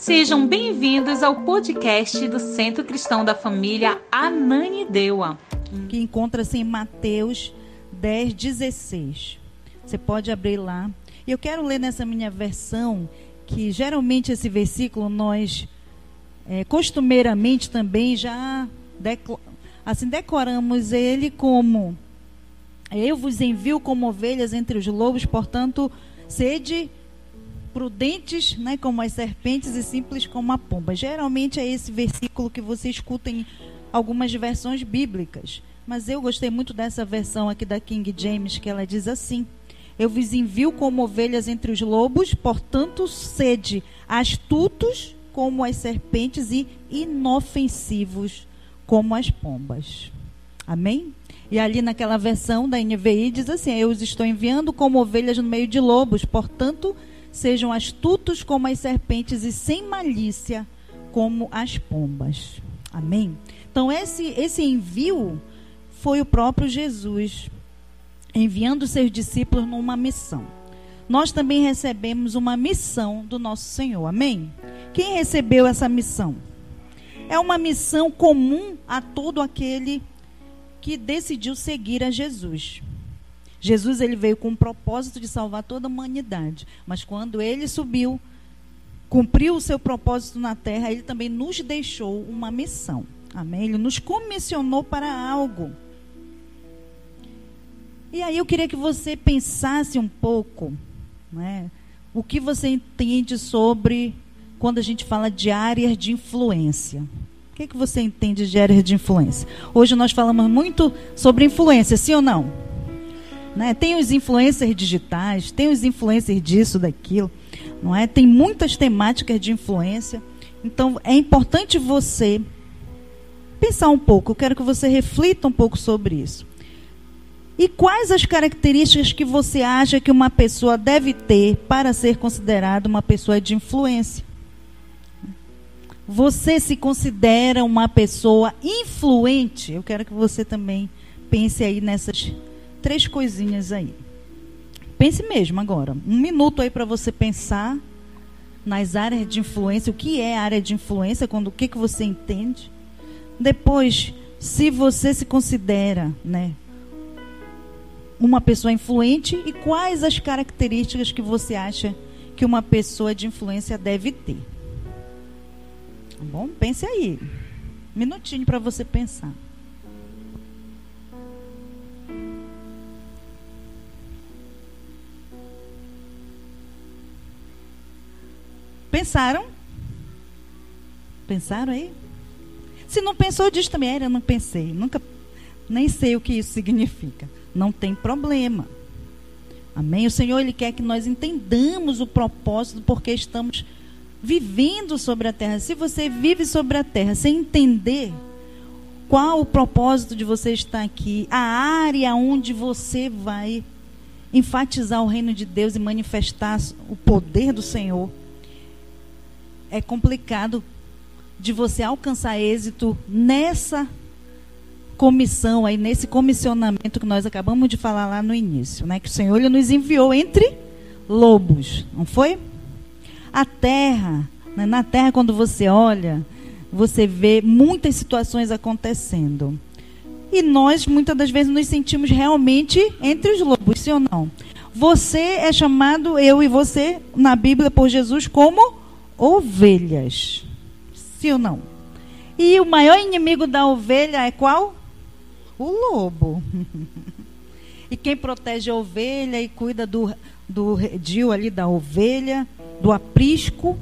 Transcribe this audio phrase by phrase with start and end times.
[0.00, 5.38] Sejam bem-vindos ao podcast do Centro Cristão da Família Ananideua.
[5.90, 7.52] Que encontra-se em Mateus
[7.92, 9.38] 10, 16.
[9.84, 10.90] Você pode abrir lá.
[11.28, 13.06] Eu quero ler nessa minha versão,
[13.46, 15.68] que geralmente esse versículo nós
[16.48, 18.66] é, costumeiramente também já
[19.84, 21.94] assim decoramos ele como
[22.90, 25.92] eu vos envio como ovelhas entre os lobos, portanto,
[26.26, 26.90] sede
[27.72, 30.94] prudentes, né, como as serpentes e simples como a pomba.
[30.94, 33.46] Geralmente é esse versículo que você escuta em
[33.92, 38.86] algumas versões bíblicas, mas eu gostei muito dessa versão aqui da King James que ela
[38.86, 39.46] diz assim:
[39.98, 46.66] Eu vos envio como ovelhas entre os lobos, portanto, sede astutos como as serpentes e
[46.90, 48.46] inofensivos
[48.86, 50.10] como as pombas.
[50.66, 51.14] Amém?
[51.50, 55.42] E ali naquela versão da NVI diz assim: Eu os estou enviando como ovelhas no
[55.42, 56.94] meio de lobos, portanto,
[57.32, 60.66] sejam astutos como as serpentes e sem malícia
[61.12, 62.60] como as pombas.
[62.92, 63.36] Amém?
[63.70, 65.40] Então, esse, esse envio
[66.00, 67.50] foi o próprio Jesus
[68.34, 70.46] enviando seus discípulos numa missão.
[71.08, 74.06] Nós também recebemos uma missão do nosso Senhor.
[74.06, 74.52] Amém?
[74.92, 76.36] Quem recebeu essa missão?
[77.28, 80.02] É uma missão comum a todo aquele
[80.80, 82.82] que decidiu seguir a Jesus.
[83.60, 88.18] Jesus ele veio com o propósito de salvar toda a humanidade, mas quando ele subiu,
[89.08, 93.04] cumpriu o seu propósito na terra, ele também nos deixou uma missão.
[93.34, 93.64] Amém?
[93.64, 95.70] Ele nos comissionou para algo.
[98.12, 100.72] E aí eu queria que você pensasse um pouco,
[101.32, 101.70] né?
[102.12, 104.14] O que você entende sobre
[104.58, 107.02] quando a gente fala de áreas de influência?
[107.52, 109.46] O que, é que você entende de áreas de influência?
[109.72, 112.69] Hoje nós falamos muito sobre influência, sim ou não?
[113.54, 113.74] Né?
[113.74, 117.30] Tem os influencers digitais, tem os influencers disso, daquilo,
[117.82, 118.06] não é?
[118.06, 120.22] Tem muitas temáticas de influência.
[120.64, 122.40] Então é importante você
[123.58, 124.32] pensar um pouco.
[124.32, 126.46] Eu quero que você reflita um pouco sobre isso.
[127.58, 132.88] E quais as características que você acha que uma pessoa deve ter para ser considerada
[132.88, 134.24] uma pessoa de influência?
[136.08, 139.72] Você se considera uma pessoa influente?
[139.72, 140.88] Eu quero que você também
[141.30, 142.32] pense aí nessas
[142.82, 143.94] três coisinhas aí.
[144.98, 145.96] Pense mesmo agora.
[146.06, 147.78] Um minuto aí para você pensar
[148.64, 149.90] nas áreas de influência.
[149.90, 151.26] O que é área de influência?
[151.26, 152.70] Quando o que, que você entende?
[153.38, 156.52] Depois, se você se considera, né,
[158.18, 161.94] uma pessoa influente e quais as características que você acha
[162.36, 164.36] que uma pessoa de influência deve ter.
[166.18, 166.48] Tá bom?
[166.48, 167.18] Pense aí.
[167.94, 169.32] Minutinho para você pensar.
[178.90, 179.44] Pensaram?
[181.26, 181.92] Pensaram aí?
[182.88, 184.72] Se não pensou, diz também, eu não pensei.
[184.72, 185.00] Nunca,
[185.68, 187.28] nem sei o que isso significa.
[187.54, 188.66] Não tem problema.
[189.74, 190.06] Amém?
[190.06, 193.64] O Senhor, Ele quer que nós entendamos o propósito porque estamos
[194.22, 195.60] vivendo sobre a terra.
[195.60, 198.12] Se você vive sobre a terra sem entender
[199.08, 203.64] qual o propósito de você estar aqui, a área onde você vai
[204.32, 208.10] enfatizar o reino de Deus e manifestar o poder do Senhor,
[209.70, 210.62] é complicado
[211.38, 213.88] de você alcançar êxito nessa
[214.96, 219.00] comissão aí, nesse comissionamento que nós acabamos de falar lá no início, né?
[219.00, 220.52] Que o Senhor ele nos enviou entre
[221.08, 222.38] lobos, não foi?
[223.32, 224.66] A terra, né?
[224.66, 226.24] na terra quando você olha,
[226.70, 229.58] você vê muitas situações acontecendo.
[230.30, 234.30] E nós muitas das vezes nos sentimos realmente entre os lobos, sim ou não?
[234.74, 238.79] Você é chamado, eu e você, na Bíblia por Jesus, como
[239.20, 240.44] ovelhas.
[240.94, 241.62] Sim ou não?
[242.38, 244.74] E o maior inimigo da ovelha é qual?
[245.58, 246.42] O lobo.
[247.90, 250.14] e quem protege a ovelha e cuida do,
[250.48, 252.48] do redil ali da ovelha,
[252.80, 253.78] do aprisco,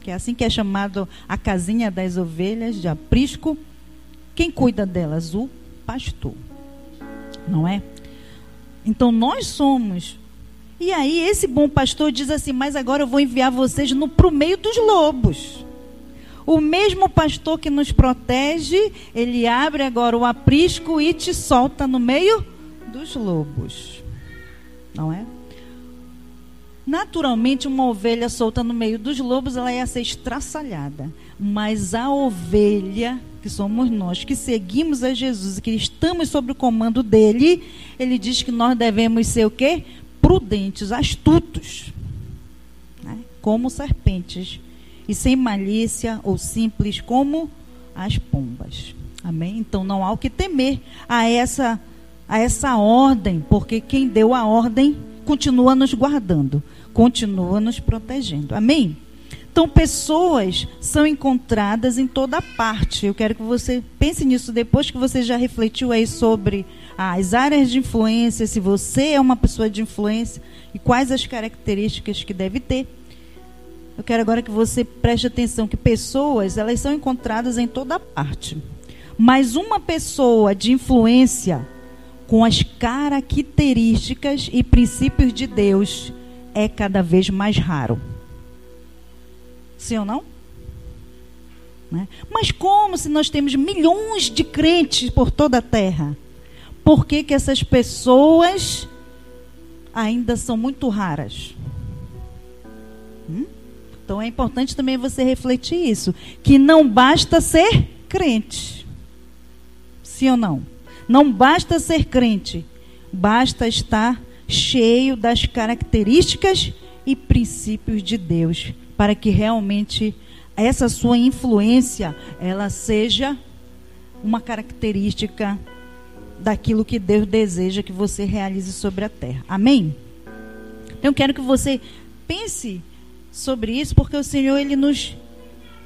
[0.00, 3.58] que é assim que é chamado a casinha das ovelhas, de aprisco.
[4.34, 5.34] Quem cuida delas?
[5.34, 5.50] O
[5.84, 6.32] pastor.
[7.46, 7.82] Não é?
[8.86, 10.18] Então nós somos
[10.80, 14.30] e aí esse bom pastor diz assim: Mas agora eu vou enviar vocês para o
[14.30, 15.64] meio dos lobos.
[16.46, 22.00] O mesmo pastor que nos protege, ele abre agora o aprisco e te solta no
[22.00, 22.44] meio
[22.90, 24.02] dos lobos.
[24.94, 25.24] Não é?
[26.86, 31.08] Naturalmente, uma ovelha solta no meio dos lobos, ela ia ser estraçalhada.
[31.38, 36.54] Mas a ovelha, que somos nós, que seguimos a Jesus e que estamos sob o
[36.54, 37.62] comando dele,
[37.98, 39.84] ele diz que nós devemos ser o quê?
[40.30, 41.92] Prudentes, astutos,
[43.02, 43.18] né?
[43.42, 44.60] como serpentes
[45.08, 47.50] e sem malícia ou simples como
[47.96, 48.94] as pombas.
[49.24, 49.58] Amém?
[49.58, 50.78] Então não há o que temer
[51.08, 51.80] a essa
[52.28, 56.62] a essa ordem, porque quem deu a ordem continua nos guardando,
[56.94, 58.54] continua nos protegendo.
[58.54, 58.96] Amém?
[59.50, 63.06] Então, pessoas são encontradas em toda parte.
[63.06, 66.64] Eu quero que você pense nisso depois que você já refletiu aí sobre
[66.96, 70.42] as áreas de influência, se você é uma pessoa de influência
[70.74, 72.86] e quais as características que deve ter.
[73.96, 78.56] Eu quero agora que você preste atenção que pessoas, elas são encontradas em toda parte.
[79.18, 81.66] Mas uma pessoa de influência
[82.26, 86.12] com as características e princípios de Deus
[86.54, 88.00] é cada vez mais raro.
[89.76, 90.22] Sim ou não?
[91.90, 92.06] Né?
[92.30, 96.16] Mas como se nós temos milhões de crentes por toda a terra?
[96.90, 98.88] Por que, que essas pessoas
[99.94, 101.54] ainda são muito raras?
[103.30, 103.46] Hum?
[104.04, 106.12] Então é importante também você refletir isso.
[106.42, 108.84] Que não basta ser crente.
[110.02, 110.66] Sim ou não?
[111.08, 112.66] Não basta ser crente.
[113.12, 116.72] Basta estar cheio das características
[117.06, 120.12] e princípios de Deus para que realmente
[120.56, 123.38] essa sua influência ela seja
[124.24, 125.56] uma característica
[126.40, 129.44] daquilo que Deus deseja que você realize sobre a terra.
[129.48, 129.94] Amém?
[130.98, 131.80] Então, eu quero que você
[132.26, 132.80] pense
[133.30, 135.16] sobre isso, porque o Senhor ele nos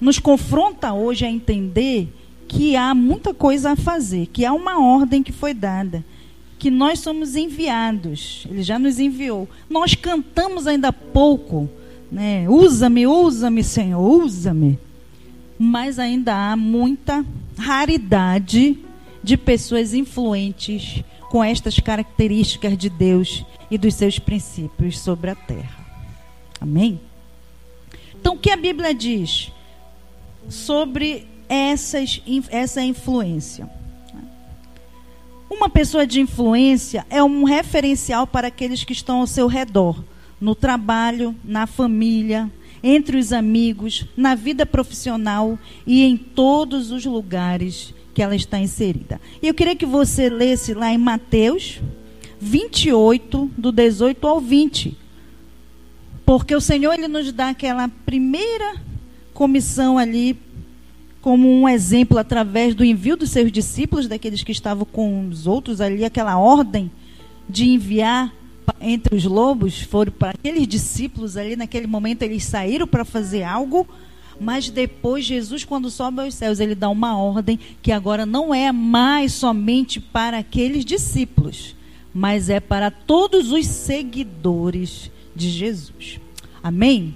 [0.01, 2.13] nos confronta hoje a entender
[2.47, 6.05] que há muita coisa a fazer, que há uma ordem que foi dada,
[6.59, 8.47] que nós somos enviados.
[8.51, 9.49] Ele já nos enviou.
[9.71, 11.71] Nós cantamos ainda pouco
[12.15, 12.49] né?
[12.49, 14.79] Usa-me, usa-me, Senhor, usa-me.
[15.59, 17.25] Mas ainda há muita
[17.59, 18.79] raridade
[19.25, 25.83] de pessoas influentes com estas características de Deus e dos seus princípios sobre a terra.
[26.61, 27.01] Amém?
[28.15, 29.51] Então, o que a Bíblia diz
[30.47, 33.69] sobre essas, essa influência?
[35.51, 40.05] Uma pessoa de influência é um referencial para aqueles que estão ao seu redor
[40.39, 42.51] no trabalho, na família,
[42.83, 49.21] entre os amigos, na vida profissional e em todos os lugares que ela está inserida.
[49.43, 51.81] E eu queria que você lesse lá em Mateus
[52.41, 54.97] 28, do 18 ao 20.
[56.25, 58.77] Porque o Senhor ele nos dá aquela primeira
[59.35, 60.39] comissão ali
[61.21, 65.81] como um exemplo através do envio dos seus discípulos, daqueles que estavam com os outros
[65.81, 66.91] ali, aquela ordem
[67.49, 68.31] de enviar
[68.79, 73.89] entre os lobos foram para aqueles discípulos ali, naquele momento eles saíram para fazer algo,
[74.41, 78.73] mas depois Jesus, quando sobe aos céus, ele dá uma ordem que agora não é
[78.73, 81.75] mais somente para aqueles discípulos,
[82.13, 86.21] mas é para todos os seguidores de Jesus.
[86.63, 87.15] Amém?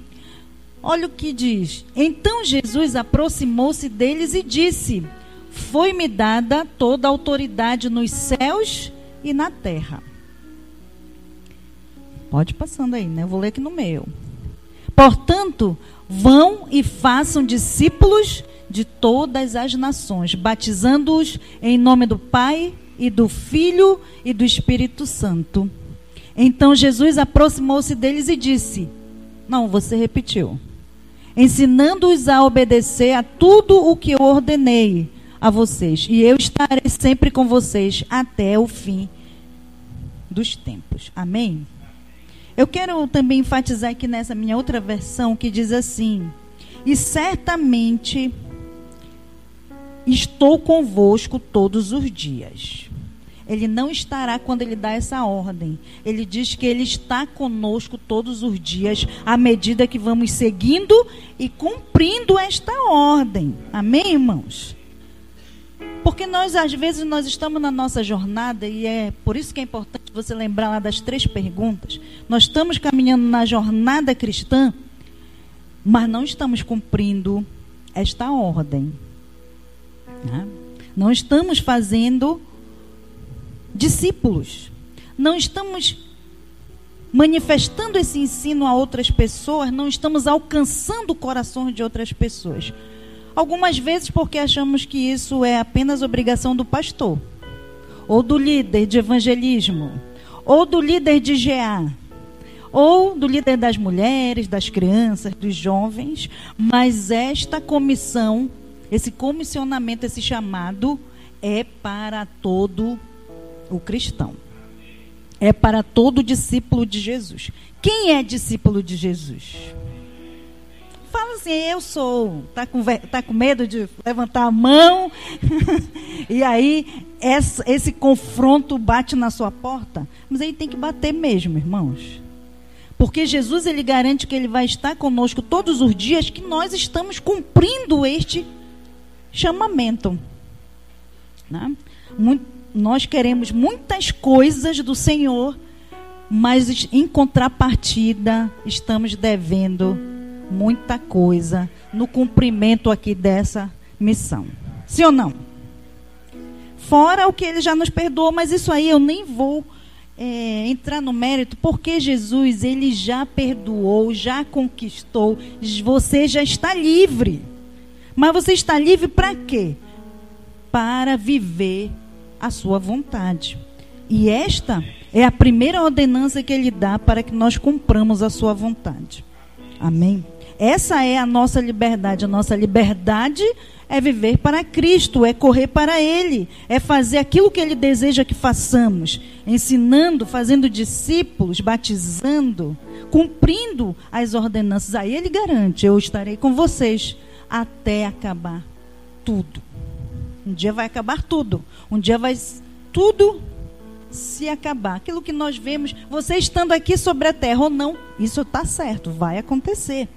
[0.82, 1.84] Olha o que diz.
[1.94, 5.04] Então Jesus aproximou-se deles e disse:
[5.50, 8.92] Foi-me dada toda a autoridade nos céus
[9.22, 10.02] e na terra.
[12.30, 13.22] Pode passando aí, né?
[13.22, 14.06] Eu vou ler aqui no meio.
[14.94, 15.76] Portanto,
[16.08, 23.28] vão e façam discípulos de todas as nações, batizando-os em nome do Pai e do
[23.28, 25.70] Filho e do Espírito Santo.
[26.36, 28.88] Então Jesus aproximou-se deles e disse:
[29.48, 30.58] Não, você repetiu.
[31.36, 35.08] Ensinando-os a obedecer a tudo o que eu ordenei
[35.40, 39.08] a vocês, e eu estarei sempre com vocês até o fim
[40.28, 41.12] dos tempos.
[41.14, 41.64] Amém?
[42.58, 46.28] Eu quero também enfatizar aqui nessa minha outra versão que diz assim:
[46.84, 48.34] E certamente
[50.04, 52.90] estou convosco todos os dias.
[53.48, 55.78] Ele não estará quando ele dá essa ordem.
[56.04, 61.06] Ele diz que ele está conosco todos os dias, à medida que vamos seguindo
[61.38, 63.54] e cumprindo esta ordem.
[63.72, 64.76] Amém, irmãos?
[66.02, 69.62] Porque nós, às vezes, nós estamos na nossa jornada, e é por isso que é
[69.62, 72.00] importante você lembrar lá das três perguntas.
[72.28, 74.72] Nós estamos caminhando na jornada cristã,
[75.84, 77.46] mas não estamos cumprindo
[77.94, 78.92] esta ordem.
[80.24, 80.46] Né?
[80.96, 82.40] Não estamos fazendo
[83.74, 84.70] discípulos.
[85.16, 85.96] Não estamos
[87.12, 92.72] manifestando esse ensino a outras pessoas, não estamos alcançando o coração de outras pessoas.
[93.38, 97.16] Algumas vezes porque achamos que isso é apenas obrigação do pastor,
[98.08, 99.92] ou do líder de evangelismo,
[100.44, 101.88] ou do líder de GA,
[102.72, 106.28] ou do líder das mulheres, das crianças, dos jovens,
[106.58, 108.50] mas esta comissão,
[108.90, 110.98] esse comissionamento, esse chamado
[111.40, 112.98] é para todo
[113.70, 114.34] o cristão.
[115.40, 117.52] É para todo discípulo de Jesus.
[117.80, 119.54] Quem é discípulo de Jesus?
[121.10, 122.44] Fala assim, eu sou.
[122.54, 125.10] Tá com, tá com medo de levantar a mão?
[126.28, 130.06] e aí essa, esse confronto bate na sua porta?
[130.28, 132.20] Mas aí tem que bater mesmo, irmãos.
[132.96, 137.18] Porque Jesus ele garante que ele vai estar conosco todos os dias que nós estamos
[137.18, 138.44] cumprindo este
[139.32, 140.18] chamamento.
[141.50, 141.74] Né?
[142.18, 145.56] Muito, nós queremos muitas coisas do Senhor,
[146.28, 150.17] mas em contrapartida estamos devendo
[150.50, 154.46] muita coisa no cumprimento aqui dessa missão.
[154.86, 155.32] Sim ou não?
[156.76, 159.64] Fora o que ele já nos perdoou, mas isso aí eu nem vou
[160.16, 165.38] é, entrar no mérito, porque Jesus, ele já perdoou, já conquistou,
[165.84, 167.42] você já está livre.
[168.16, 169.76] Mas você está livre para quê?
[170.72, 171.90] Para viver
[172.40, 173.56] a sua vontade.
[174.10, 178.52] E esta é a primeira ordenança que ele dá para que nós cumpramos a sua
[178.52, 179.24] vontade.
[179.78, 180.24] Amém?
[180.58, 182.24] Essa é a nossa liberdade.
[182.24, 183.44] A nossa liberdade
[183.88, 188.34] é viver para Cristo, é correr para Ele, é fazer aquilo que Ele deseja que
[188.34, 192.76] façamos, ensinando, fazendo discípulos, batizando,
[193.10, 194.94] cumprindo as ordenanças.
[194.94, 197.16] Aí Ele garante: eu estarei com vocês
[197.48, 198.62] até acabar
[199.24, 199.62] tudo.
[200.46, 201.64] Um dia vai acabar tudo.
[201.90, 202.36] Um dia vai
[202.92, 203.40] tudo
[204.10, 204.96] se acabar.
[204.96, 209.10] Aquilo que nós vemos, você estando aqui sobre a terra ou não, isso está certo,
[209.10, 210.08] vai acontecer.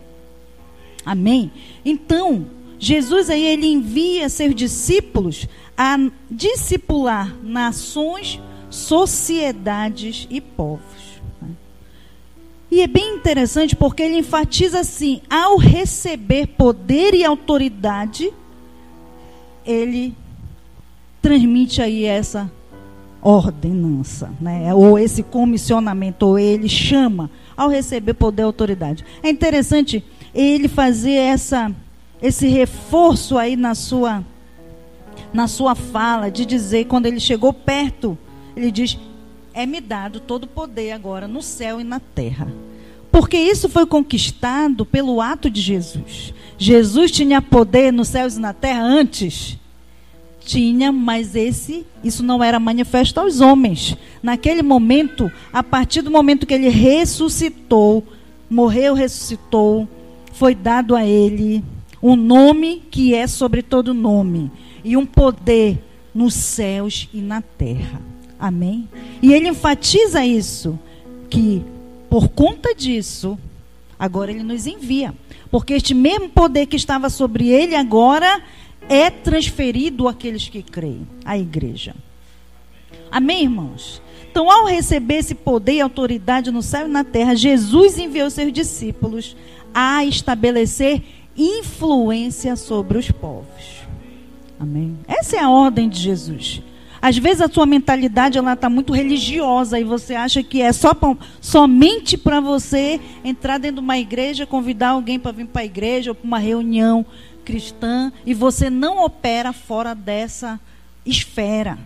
[1.06, 1.52] Amém?
[1.84, 2.46] Então,
[2.80, 5.98] Jesus aí ele envia seus discípulos a
[6.30, 8.40] discipular nações,
[8.70, 11.22] sociedades e povos.
[11.42, 11.50] Né?
[12.72, 18.32] E é bem interessante porque ele enfatiza assim: ao receber poder e autoridade,
[19.66, 20.16] ele
[21.22, 22.52] transmite aí essa
[23.22, 24.74] ordenança, né?
[24.74, 29.06] ou esse comissionamento, ou ele chama ao receber poder e autoridade.
[29.22, 30.04] É interessante
[30.34, 31.74] ele fazer essa
[32.22, 34.24] esse reforço aí na sua
[35.34, 38.18] na sua fala de dizer quando ele chegou perto,
[38.56, 38.98] ele diz:
[39.54, 42.48] "É-me dado todo o poder agora no céu e na terra".
[43.12, 46.34] Porque isso foi conquistado pelo ato de Jesus.
[46.58, 49.58] Jesus tinha poder nos céus e na terra antes.
[50.40, 53.98] Tinha, mas esse, isso não era manifesto aos homens.
[54.24, 58.04] Naquele momento, a partir do momento que ele ressuscitou,
[58.50, 59.88] morreu, ressuscitou,
[60.42, 61.64] foi dado a ele
[62.02, 64.52] um nome que é sobre todo nome
[64.84, 65.78] e um poder
[66.16, 68.02] nos céus e na terra.
[68.40, 68.90] Amém?
[69.22, 70.80] E ele enfatiza isso,
[71.30, 71.64] que
[72.10, 73.38] por conta disso,
[74.00, 75.14] agora ele nos envia.
[75.52, 78.42] Porque este mesmo poder que estava sobre ele agora
[78.90, 81.94] é transferido àqueles que creem, à igreja.
[83.12, 84.02] Amém, irmãos?
[84.32, 88.52] Então, ao receber esse poder e autoridade no céu e na terra, Jesus enviou seus
[88.52, 89.36] discípulos
[89.74, 91.04] a estabelecer
[91.36, 93.82] influência sobre os povos.
[94.60, 94.98] Amém?
[95.08, 96.62] Essa é a ordem de Jesus.
[97.02, 100.94] Às vezes a sua mentalidade ela está muito religiosa e você acha que é só
[100.94, 105.66] pra, somente para você entrar dentro de uma igreja, convidar alguém para vir para a
[105.66, 107.04] igreja ou para uma reunião
[107.44, 110.60] cristã e você não opera fora dessa
[111.04, 111.80] esfera.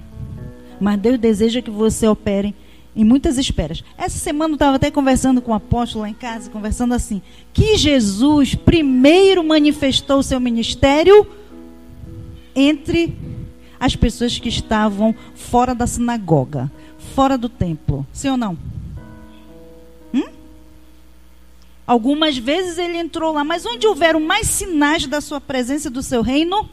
[0.81, 2.53] Mas Deus deseja que você opere
[2.95, 3.83] em muitas esperas.
[3.97, 7.21] Essa semana eu estava até conversando com o um apóstolo lá em casa, conversando assim,
[7.53, 11.27] que Jesus primeiro manifestou o seu ministério
[12.55, 13.17] entre
[13.79, 16.71] as pessoas que estavam fora da sinagoga,
[17.13, 18.07] fora do templo.
[18.13, 18.57] Sim ou não?
[20.13, 20.29] Hum?
[21.85, 26.01] Algumas vezes ele entrou lá, mas onde houveram mais sinais da sua presença e do
[26.01, 26.69] seu reino?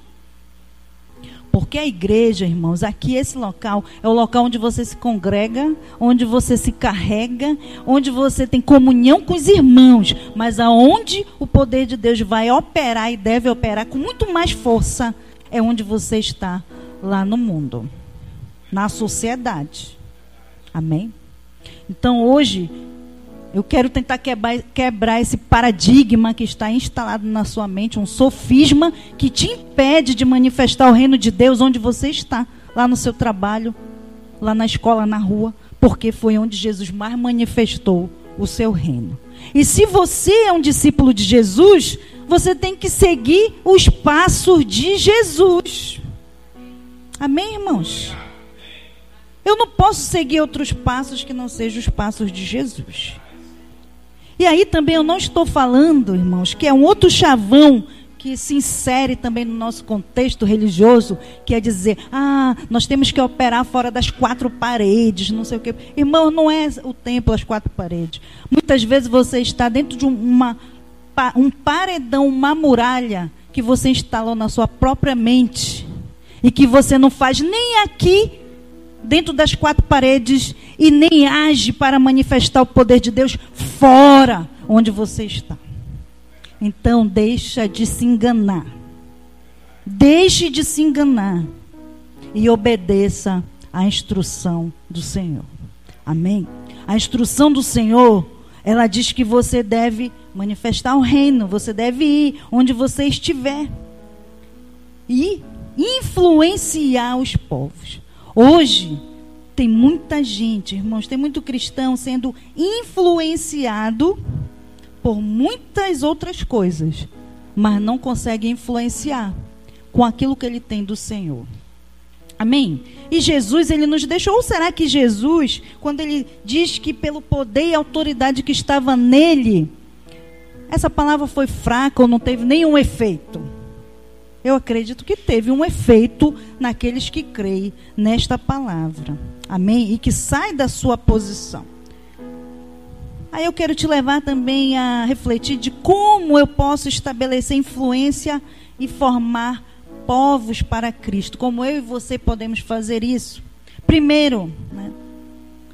[1.53, 6.25] Porque a igreja, irmãos, aqui esse local é o local onde você se congrega, onde
[6.25, 11.99] você se carrega, onde você tem comunhão com os irmãos, mas aonde o poder de
[11.99, 15.15] Deus vai operar e deve operar com muito mais força
[15.51, 16.63] é onde você está
[17.03, 17.87] lá no mundo,
[18.73, 19.99] na sociedade.
[20.73, 21.13] Amém?
[21.89, 22.71] Então hoje
[23.55, 28.93] eu quero tentar quebrar, quebrar, esse paradigma que está instalado na sua mente, um sofisma
[29.19, 33.13] que te impede de manifestar o reino de Deus onde você está, lá no seu
[33.13, 33.75] trabalho,
[34.41, 39.19] lá na escola, na rua, porque foi onde Jesus mais manifestou o seu reino.
[39.55, 44.97] E se você é um discípulo de Jesus, você tem que seguir os passos de
[44.97, 46.01] Jesus.
[47.21, 48.15] Amém, irmãos?
[49.45, 53.21] Eu não posso seguir outros passos que não sejam os passos de Jesus.
[54.39, 57.85] E aí também eu não estou falando, irmãos, que é um outro chavão
[58.23, 63.21] que se insere também no nosso contexto religioso, que é dizer, ah, nós temos que
[63.21, 65.75] operar fora das quatro paredes, não sei o quê.
[65.97, 68.21] Irmão, não é o templo as quatro paredes.
[68.49, 70.57] Muitas vezes você está dentro de uma
[71.37, 75.87] um paredão, uma muralha que você instalou na sua própria mente
[76.43, 78.42] e que você não faz nem aqui
[79.03, 84.91] dentro das quatro paredes e nem age para manifestar o poder de Deus fora onde
[84.91, 85.57] você está.
[86.61, 88.65] Então deixa de se enganar.
[89.85, 91.45] Deixe de se enganar
[92.35, 93.43] e obedeça
[93.73, 95.45] à instrução do Senhor.
[96.07, 96.47] Amém.
[96.87, 98.27] A instrução do Senhor,
[98.65, 103.69] ela diz que você deve manifestar o reino, você deve ir onde você estiver.
[105.09, 105.43] E
[105.77, 108.02] influenciar os povos.
[108.35, 108.99] Hoje
[109.55, 114.19] tem muita gente, irmãos, tem muito cristão sendo influenciado
[115.03, 117.07] por muitas outras coisas,
[117.55, 119.35] mas não consegue influenciar
[119.93, 121.47] com aquilo que ele tem do Senhor.
[122.39, 122.83] Amém?
[123.11, 124.35] E Jesus, ele nos deixou.
[124.35, 129.71] Ou será que Jesus, quando ele diz que pelo poder e autoridade que estava nele,
[130.71, 133.41] essa palavra foi fraca ou não teve nenhum efeito?
[134.45, 139.17] Eu acredito que teve um efeito naqueles que creem nesta palavra.
[139.49, 139.93] Amém?
[139.93, 141.65] E que sai da sua posição.
[143.31, 148.43] Aí eu quero te levar também a refletir de como eu posso estabelecer influência
[148.79, 149.65] e formar
[150.07, 151.39] povos para Cristo.
[151.39, 153.43] Como eu e você podemos fazer isso?
[153.87, 154.91] Primeiro, né,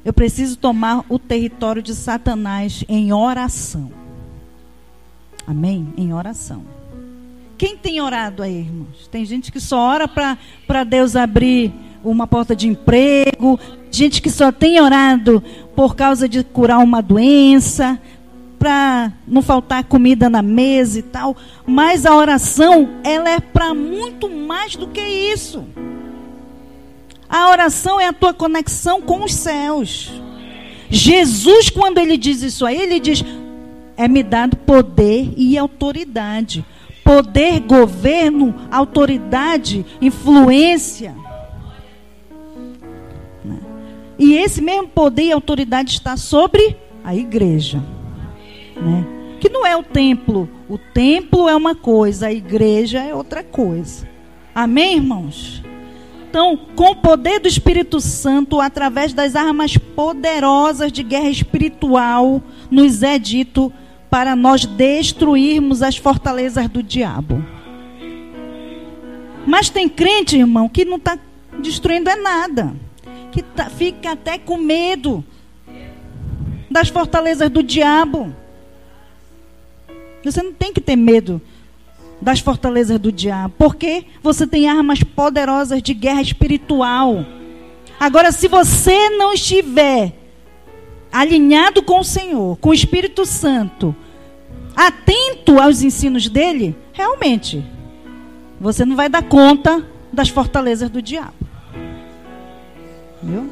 [0.05, 3.91] eu preciso tomar o território de Satanás em oração.
[5.45, 5.93] Amém?
[5.97, 6.78] Em oração.
[7.59, 9.05] Quem tem orado aí, irmãos?
[9.11, 13.59] Tem gente que só ora para Deus abrir uma porta de emprego,
[13.91, 15.43] gente que só tem orado
[15.75, 17.99] por causa de curar uma doença,
[18.57, 21.35] para não faltar comida na mesa e tal,
[21.65, 25.65] mas a oração, ela é para muito mais do que isso.
[27.27, 30.13] A oração é a tua conexão com os céus.
[30.89, 33.21] Jesus, quando ele diz isso aí, ele diz:
[33.97, 36.63] é me dado poder e autoridade.
[37.09, 41.15] Poder, governo, autoridade, influência.
[44.19, 47.81] E esse mesmo poder e autoridade está sobre a igreja
[48.81, 49.05] né?
[49.39, 50.49] Que não é o templo.
[50.67, 54.07] O templo é uma coisa, a igreja é outra coisa.
[54.53, 55.63] Amém, irmãos?
[56.29, 63.01] Então, com o poder do Espírito Santo, através das armas poderosas de guerra espiritual, nos
[63.01, 63.73] é dito
[64.09, 67.43] para nós destruirmos as fortalezas do diabo.
[69.45, 71.17] Mas tem crente, irmão, que não está
[71.59, 72.73] destruindo é nada.
[73.31, 75.23] Que tá, fica até com medo
[76.69, 78.33] das fortalezas do diabo.
[80.23, 81.41] Você não tem que ter medo
[82.21, 87.25] das fortalezas do diabo, porque você tem armas poderosas de guerra espiritual.
[87.99, 90.18] Agora, se você não estiver
[91.11, 93.95] alinhado com o Senhor, com o Espírito Santo,
[94.75, 97.63] atento aos ensinos dele, realmente,
[98.59, 101.33] você não vai dar conta das fortalezas do diabo.
[103.21, 103.49] Viu?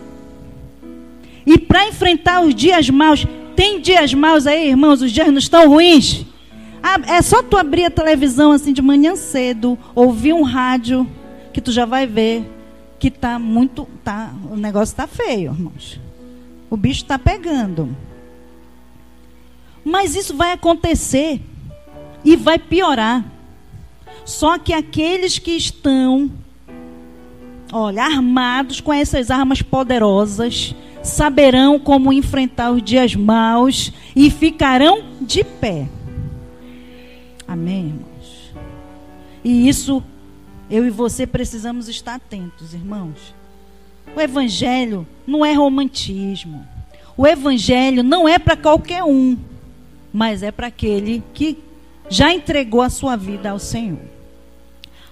[1.46, 5.70] E para enfrentar os dias maus, tem dias maus aí, irmãos, os dias não estão
[5.70, 6.26] ruins.
[7.08, 11.10] É só tu abrir a televisão assim de manhã cedo, ouvir um rádio,
[11.54, 12.46] que tu já vai ver
[13.00, 16.00] que tá muito, tá, o negócio tá feio, irmãos.
[16.70, 17.96] O bicho está pegando.
[19.84, 21.42] Mas isso vai acontecer
[22.24, 23.24] e vai piorar.
[24.26, 26.30] Só que aqueles que estão,
[27.72, 35.44] olha, armados com essas armas poderosas, saberão como enfrentar os dias maus e ficarão de
[35.44, 35.88] pé.
[37.48, 38.52] Amém, irmãos?
[39.44, 40.04] E isso,
[40.70, 43.34] eu e você precisamos estar atentos, irmãos.
[44.18, 46.68] O Evangelho não é romantismo.
[47.16, 49.38] O Evangelho não é para qualquer um,
[50.12, 51.56] mas é para aquele que
[52.10, 54.00] já entregou a sua vida ao Senhor.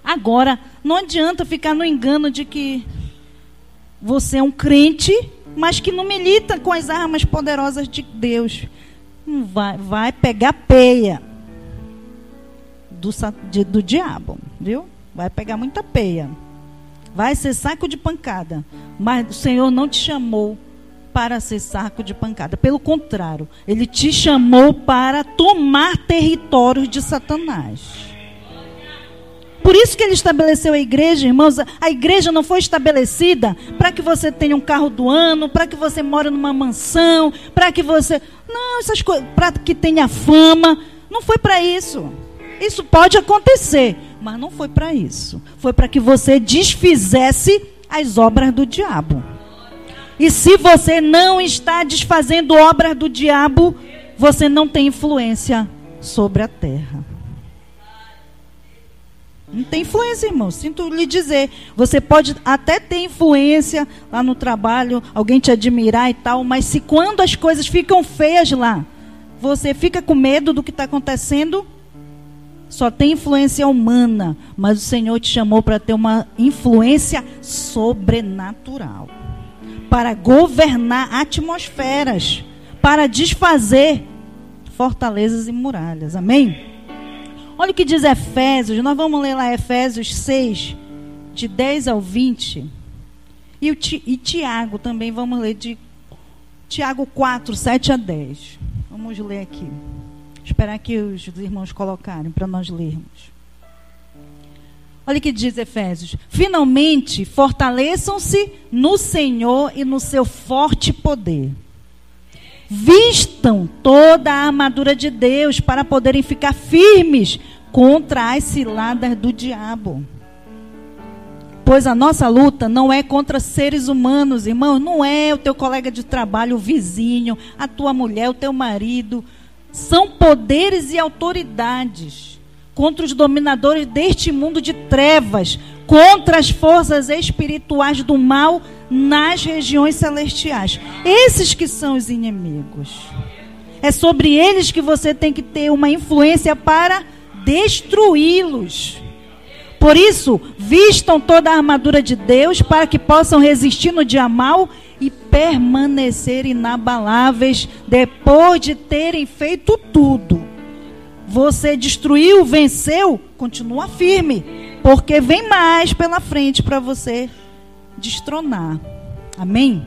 [0.02, 2.84] Agora, não adianta ficar no engano de que
[4.02, 5.12] você é um crente,
[5.56, 8.66] mas que não milita com as armas poderosas de Deus.
[9.24, 11.22] Vai, vai pegar peia
[12.90, 13.10] do,
[13.52, 14.84] de, do diabo, viu?
[15.14, 16.28] Vai pegar muita peia.
[17.16, 18.62] Vai ser saco de pancada.
[19.00, 20.58] Mas o Senhor não te chamou
[21.14, 22.58] para ser saco de pancada.
[22.58, 28.14] Pelo contrário, Ele te chamou para tomar territórios de Satanás.
[29.62, 31.56] Por isso que ele estabeleceu a igreja, irmãos.
[31.80, 35.74] A igreja não foi estabelecida para que você tenha um carro do ano, para que
[35.74, 38.22] você more numa mansão, para que você.
[38.48, 39.26] Não, essas coisas.
[39.34, 40.78] Para que tenha fama.
[41.10, 42.12] Não foi para isso.
[42.60, 45.40] Isso pode acontecer, mas não foi para isso.
[45.58, 49.22] Foi para que você desfizesse as obras do diabo.
[50.18, 53.74] E se você não está desfazendo obras do diabo,
[54.16, 55.68] você não tem influência
[56.00, 57.04] sobre a terra.
[59.52, 60.50] Não tem influência, irmão.
[60.50, 61.50] Sinto lhe dizer.
[61.76, 66.80] Você pode até ter influência lá no trabalho, alguém te admirar e tal, mas se
[66.80, 68.84] quando as coisas ficam feias lá,
[69.40, 71.66] você fica com medo do que está acontecendo,
[72.76, 79.08] só tem influência humana, mas o Senhor te chamou para ter uma influência sobrenatural
[79.88, 82.44] para governar atmosferas,
[82.82, 84.06] para desfazer
[84.76, 86.14] fortalezas e muralhas.
[86.14, 86.66] Amém?
[87.56, 90.76] Olha o que diz Efésios, nós vamos ler lá Efésios 6,
[91.32, 92.70] de 10 ao 20.
[93.58, 95.78] E, o, e Tiago também, vamos ler de
[96.68, 98.58] Tiago 4, 7 a 10.
[98.90, 99.66] Vamos ler aqui.
[100.46, 103.34] Esperar que os irmãos colocarem para nós lermos.
[105.04, 106.14] Olha o que diz Efésios.
[106.28, 111.50] Finalmente, fortaleçam-se no Senhor e no seu forte poder.
[112.68, 117.40] Vistam toda a armadura de Deus para poderem ficar firmes
[117.72, 120.04] contra as ciladas do diabo.
[121.64, 125.90] Pois a nossa luta não é contra seres humanos, irmão, não é o teu colega
[125.90, 129.24] de trabalho, o vizinho, a tua mulher, o teu marido.
[129.76, 132.40] São poderes e autoridades
[132.74, 139.94] contra os dominadores deste mundo de trevas, contra as forças espirituais do mal nas regiões
[139.96, 140.80] celestiais.
[141.04, 143.02] Esses que são os inimigos.
[143.82, 147.04] É sobre eles que você tem que ter uma influência para
[147.44, 148.96] destruí-los.
[149.78, 154.70] Por isso, vistam toda a armadura de Deus para que possam resistir no dia mal
[155.00, 160.44] e permanecer inabaláveis depois de terem feito tudo.
[161.26, 167.28] Você destruiu, venceu, continua firme, porque vem mais pela frente para você
[167.98, 168.80] destronar.
[169.36, 169.84] Amém?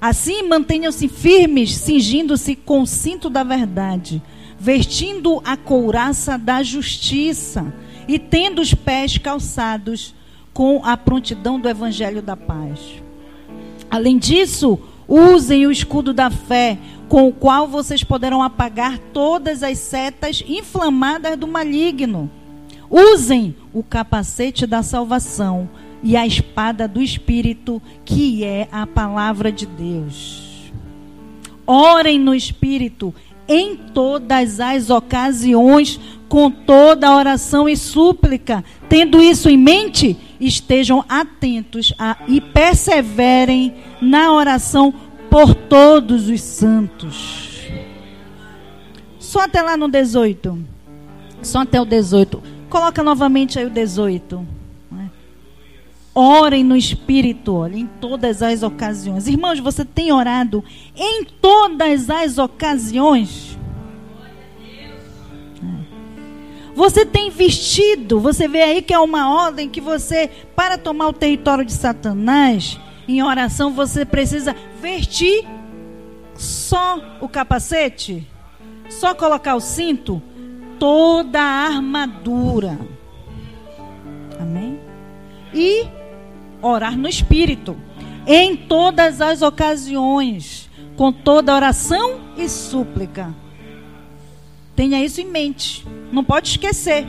[0.00, 4.22] Assim, mantenham-se firmes, cingindo-se com o cinto da verdade,
[4.58, 7.72] vestindo a couraça da justiça
[8.08, 10.14] e tendo os pés calçados
[10.52, 12.99] com a prontidão do evangelho da paz.
[13.90, 19.78] Além disso, usem o escudo da fé, com o qual vocês poderão apagar todas as
[19.78, 22.30] setas inflamadas do maligno.
[22.88, 25.68] Usem o capacete da salvação
[26.02, 30.72] e a espada do Espírito, que é a palavra de Deus.
[31.66, 33.14] Orem no Espírito
[33.50, 38.64] em todas as ocasiões, com toda oração e súplica.
[38.88, 44.94] Tendo isso em mente, estejam atentos a, e perseverem na oração
[45.28, 47.68] por todos os santos.
[49.18, 50.56] Só até lá no 18.
[51.42, 52.40] Só até o 18.
[52.68, 54.59] Coloca novamente aí o 18.
[56.20, 59.26] Orem no Espírito, olha, em todas as ocasiões.
[59.26, 60.62] Irmãos, você tem orado
[60.94, 63.58] em todas as ocasiões?
[66.74, 71.12] Você tem vestido, você vê aí que é uma ordem que você, para tomar o
[71.14, 72.78] território de Satanás,
[73.08, 75.46] em oração, você precisa vestir
[76.34, 78.28] só o capacete,
[78.90, 80.22] só colocar o cinto,
[80.78, 82.78] toda a armadura.
[84.38, 84.78] Amém?
[85.54, 85.86] E
[86.62, 87.76] orar no espírito,
[88.26, 93.34] em todas as ocasiões, com toda oração e súplica.
[94.76, 97.06] Tenha isso em mente, não pode esquecer.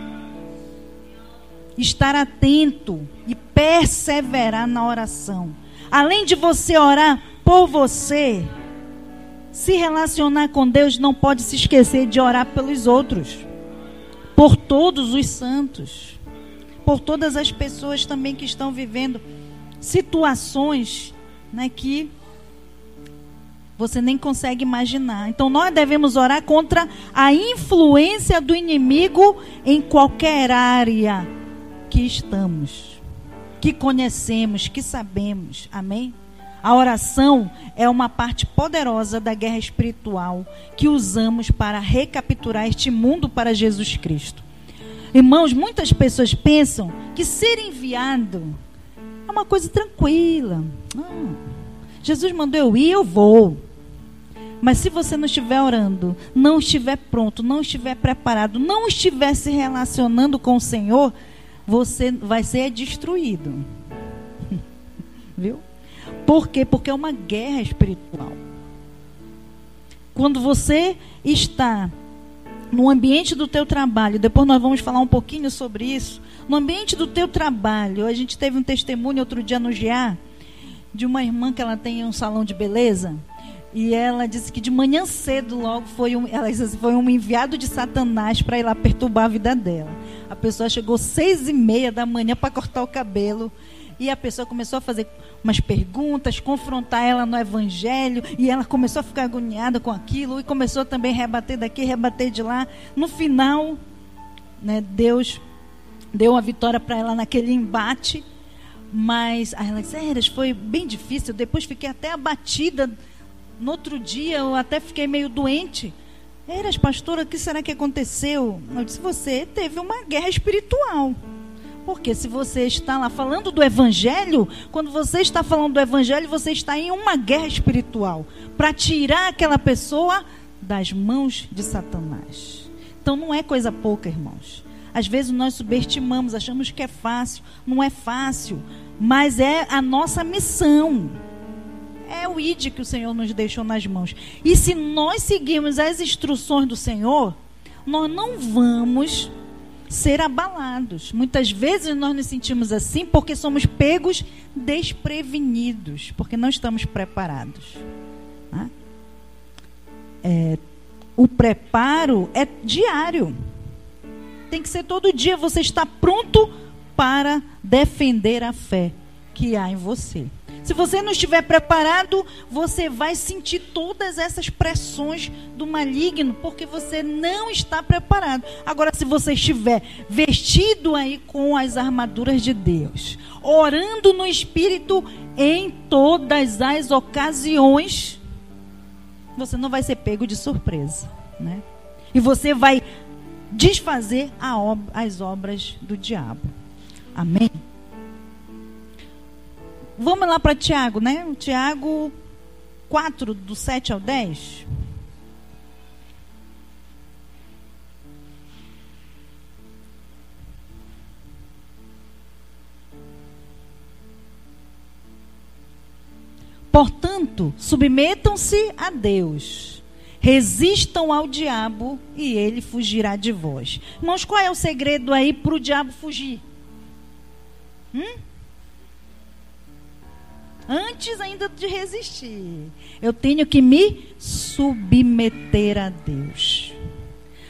[1.77, 5.55] Estar atento e perseverar na oração.
[5.89, 8.45] Além de você orar por você,
[9.51, 13.39] se relacionar com Deus, não pode se esquecer de orar pelos outros,
[14.35, 16.19] por todos os santos,
[16.85, 19.19] por todas as pessoas também que estão vivendo
[19.82, 21.13] situações
[21.52, 22.10] né, que
[23.78, 25.28] você nem consegue imaginar.
[25.28, 31.28] Então nós devemos orar contra a influência do inimigo em qualquer área
[31.89, 33.02] que estamos,
[33.60, 35.67] que conhecemos, que sabemos.
[35.72, 36.13] Amém?
[36.63, 40.46] A oração é uma parte poderosa da guerra espiritual
[40.78, 44.44] que usamos para recapturar este mundo para Jesus Cristo.
[45.12, 48.56] Irmãos, muitas pessoas pensam que ser enviado
[49.32, 50.63] é uma coisa tranquila.
[50.98, 51.34] Ah,
[52.04, 53.58] Jesus mandou eu ir, eu vou.
[54.62, 59.50] Mas se você não estiver orando, não estiver pronto, não estiver preparado, não estiver se
[59.50, 61.12] relacionando com o Senhor,
[61.65, 63.65] você vai ser destruído.
[65.36, 65.60] Viu?
[66.26, 66.63] Por quê?
[66.65, 68.34] Porque é uma guerra espiritual.
[70.13, 71.89] Quando você está
[72.71, 76.95] no ambiente do teu trabalho, depois nós vamos falar um pouquinho sobre isso, no ambiente
[76.95, 80.17] do teu trabalho, a gente teve um testemunho outro dia no GA
[80.93, 83.15] de uma irmã que ela tem um salão de beleza
[83.73, 87.10] E ela disse que de manhã cedo logo foi um, ela disse assim, foi um
[87.10, 89.89] enviado de Satanás para ir lá perturbar a vida dela.
[90.29, 93.51] A pessoa chegou seis e meia da manhã para cortar o cabelo.
[93.99, 95.07] E a pessoa começou a fazer
[95.43, 100.43] umas perguntas, confrontar ela no evangelho, e ela começou a ficar agoniada com aquilo, e
[100.43, 102.67] começou também a rebater daqui, rebater de lá.
[102.95, 103.77] No final,
[104.62, 105.41] né, Deus
[106.13, 108.23] deu uma vitória para ela naquele embate,
[108.93, 112.89] mas ela disse, foi bem difícil, depois fiquei até abatida
[113.62, 115.93] no outro dia eu até fiquei meio doente.
[116.47, 118.60] Eras, pastora, o que será que aconteceu?
[118.75, 121.13] Eu disse, você teve uma guerra espiritual.
[121.86, 126.52] Porque se você está lá falando do evangelho, quando você está falando do evangelho, você
[126.52, 130.24] está em uma guerra espiritual para tirar aquela pessoa
[130.62, 132.70] das mãos de Satanás.
[133.02, 134.63] Então não é coisa pouca, irmãos.
[134.94, 137.44] Às vezes nós subestimamos, achamos que é fácil.
[137.65, 138.62] Não é fácil,
[139.00, 141.10] mas é a nossa missão.
[142.10, 144.15] É o ID que o Senhor nos deixou nas mãos.
[144.44, 147.34] E se nós seguirmos as instruções do Senhor,
[147.86, 149.32] nós não vamos
[149.91, 151.12] ser abalados.
[151.12, 154.23] Muitas vezes nós nos sentimos assim porque somos pegos
[154.56, 157.75] desprevenidos, porque não estamos preparados.
[158.51, 158.69] Né?
[160.23, 160.58] É,
[161.15, 163.36] o preparo é diário.
[164.49, 165.36] Tem que ser todo dia.
[165.36, 166.51] Você está pronto
[166.95, 168.93] para defender a fé
[169.41, 170.27] que há em você.
[170.63, 177.01] Se você não estiver preparado, você vai sentir todas essas pressões do maligno, porque você
[177.01, 178.43] não está preparado.
[178.63, 185.04] Agora, se você estiver vestido aí com as armaduras de Deus, orando no Espírito
[185.36, 188.19] em todas as ocasiões,
[189.36, 191.63] você não vai ser pego de surpresa, né?
[192.13, 192.84] E você vai
[193.51, 196.41] desfazer ob as obras do diabo.
[197.15, 197.49] Amém?
[200.03, 201.27] Vamos lá para Tiago, né?
[201.37, 202.11] Tiago
[202.89, 204.65] 4, do 7 ao 10.
[216.71, 219.83] Portanto, submetam-se a Deus.
[220.19, 223.79] Resistam ao diabo e ele fugirá de vós.
[224.01, 226.41] Irmãos, qual é o segredo aí para o diabo fugir?
[227.93, 228.31] Hum?
[230.67, 232.71] Antes ainda de resistir,
[233.02, 236.74] eu tenho que me submeter a Deus.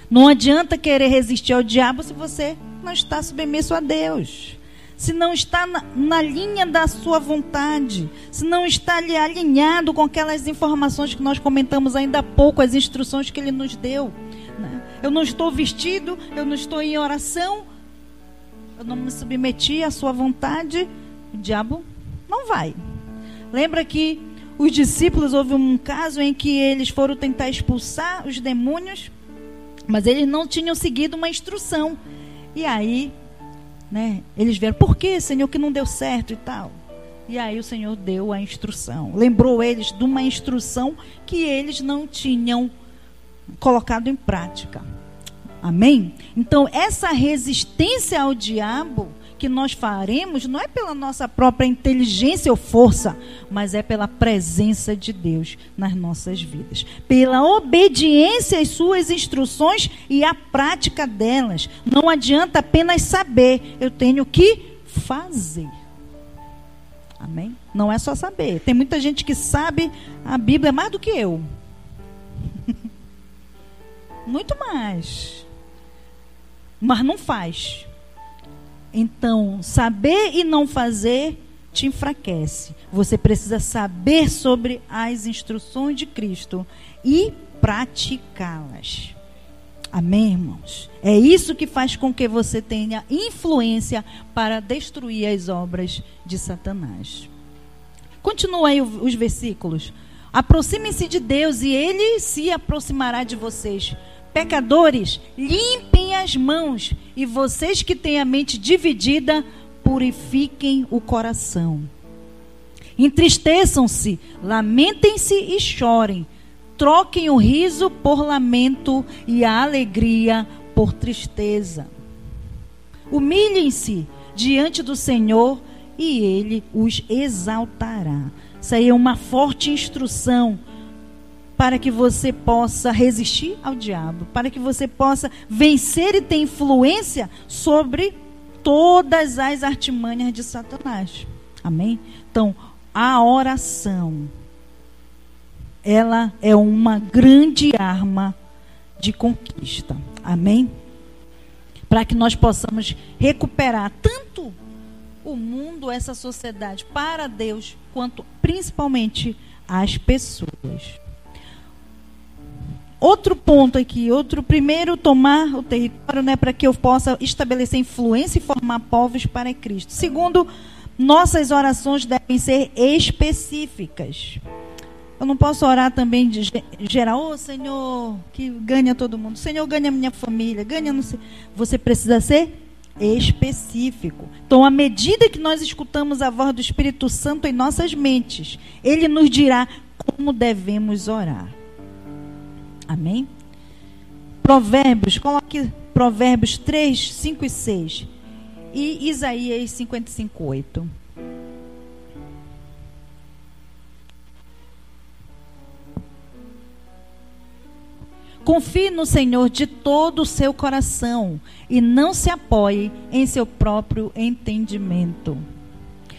[0.10, 4.58] Não adianta querer resistir ao diabo se você não está submisso a Deus.
[4.97, 10.04] Se não está na, na linha da sua vontade, se não está ali alinhado com
[10.04, 14.13] aquelas informações que nós comentamos ainda há pouco, as instruções que ele nos deu.
[14.60, 14.84] Né?
[15.02, 17.63] Eu não estou vestido, eu não estou em oração,
[18.78, 20.88] eu não me submeti à sua vontade,
[21.34, 21.84] o diabo
[22.30, 22.76] não vai.
[23.51, 24.19] Lembra que
[24.57, 29.11] os discípulos, houve um caso em que eles foram tentar expulsar os demônios,
[29.87, 31.97] mas eles não tinham seguido uma instrução.
[32.55, 33.11] E aí,
[33.91, 36.71] né, eles vieram, por que, Senhor, que não deu certo e tal?
[37.27, 39.13] E aí o Senhor deu a instrução.
[39.15, 42.69] Lembrou eles de uma instrução que eles não tinham
[43.59, 44.81] colocado em prática.
[45.61, 46.13] Amém?
[46.35, 49.09] Então, essa resistência ao diabo
[49.41, 53.17] que nós faremos não é pela nossa própria inteligência ou força,
[53.49, 56.86] mas é pela presença de Deus nas nossas vidas.
[57.08, 61.67] Pela obediência às suas instruções e a prática delas.
[61.84, 65.67] Não adianta apenas saber, eu tenho que fazer.
[67.19, 67.58] Amém?
[67.73, 68.60] Não é só saber.
[68.60, 69.91] Tem muita gente que sabe
[70.23, 71.41] a Bíblia mais do que eu.
[74.27, 75.47] Muito mais.
[76.80, 77.88] Mas não faz.
[78.93, 81.38] Então, saber e não fazer
[81.71, 82.75] te enfraquece.
[82.91, 86.65] Você precisa saber sobre as instruções de Cristo
[87.04, 89.15] e praticá-las.
[89.91, 90.89] Amém, irmãos?
[91.04, 97.30] É isso que faz com que você tenha influência para destruir as obras de Satanás.
[98.21, 99.91] Continua aí os versículos.
[100.32, 103.93] Aproximem-se de Deus e ele se aproximará de vocês.
[104.34, 109.46] Pecadores, limpem as mãos, e vocês que têm a mente dividida,
[109.84, 111.82] purifiquem o coração.
[112.98, 116.26] Entristeçam-se, lamentem-se e chorem.
[116.78, 121.88] Troquem o riso por lamento e a alegria por tristeza.
[123.12, 125.60] Humilhem-se diante do Senhor
[125.98, 128.32] e ele os exaltará.
[128.62, 130.58] Isso aí é uma forte instrução
[131.62, 137.30] para que você possa resistir ao diabo, para que você possa vencer e ter influência
[137.47, 138.15] sobre
[138.63, 141.28] todas as artimanhas de Satanás.
[141.63, 142.00] Amém?
[142.32, 142.56] Então,
[142.91, 144.28] a oração
[145.84, 148.34] ela é uma grande arma
[149.00, 149.95] de conquista.
[150.24, 150.67] Amém?
[151.88, 154.52] Para que nós possamos recuperar tanto
[155.24, 161.00] o mundo, essa sociedade, para Deus, quanto principalmente as pessoas.
[163.01, 168.37] Outro ponto aqui, outro primeiro tomar o território, né, para que eu possa estabelecer influência
[168.37, 169.91] e formar povos para Cristo.
[169.91, 170.45] Segundo,
[170.99, 174.37] nossas orações devem ser específicas.
[175.19, 179.35] Eu não posso orar também de geral, oh, Senhor, que ganha todo mundo.
[179.35, 181.19] Senhor, ganha minha família, ganha não sei.
[181.55, 182.55] Você precisa ser
[182.99, 184.29] específico.
[184.45, 189.07] Então, à medida que nós escutamos a voz do Espírito Santo em nossas mentes, ele
[189.07, 191.61] nos dirá como devemos orar.
[192.91, 193.25] Amém?
[194.43, 198.08] Provérbios, coloque Provérbios 3, 5 e 6.
[198.73, 200.89] E Isaías 55, 8.
[208.43, 214.12] Confie no Senhor de todo o seu coração e não se apoie em seu próprio
[214.13, 215.38] entendimento.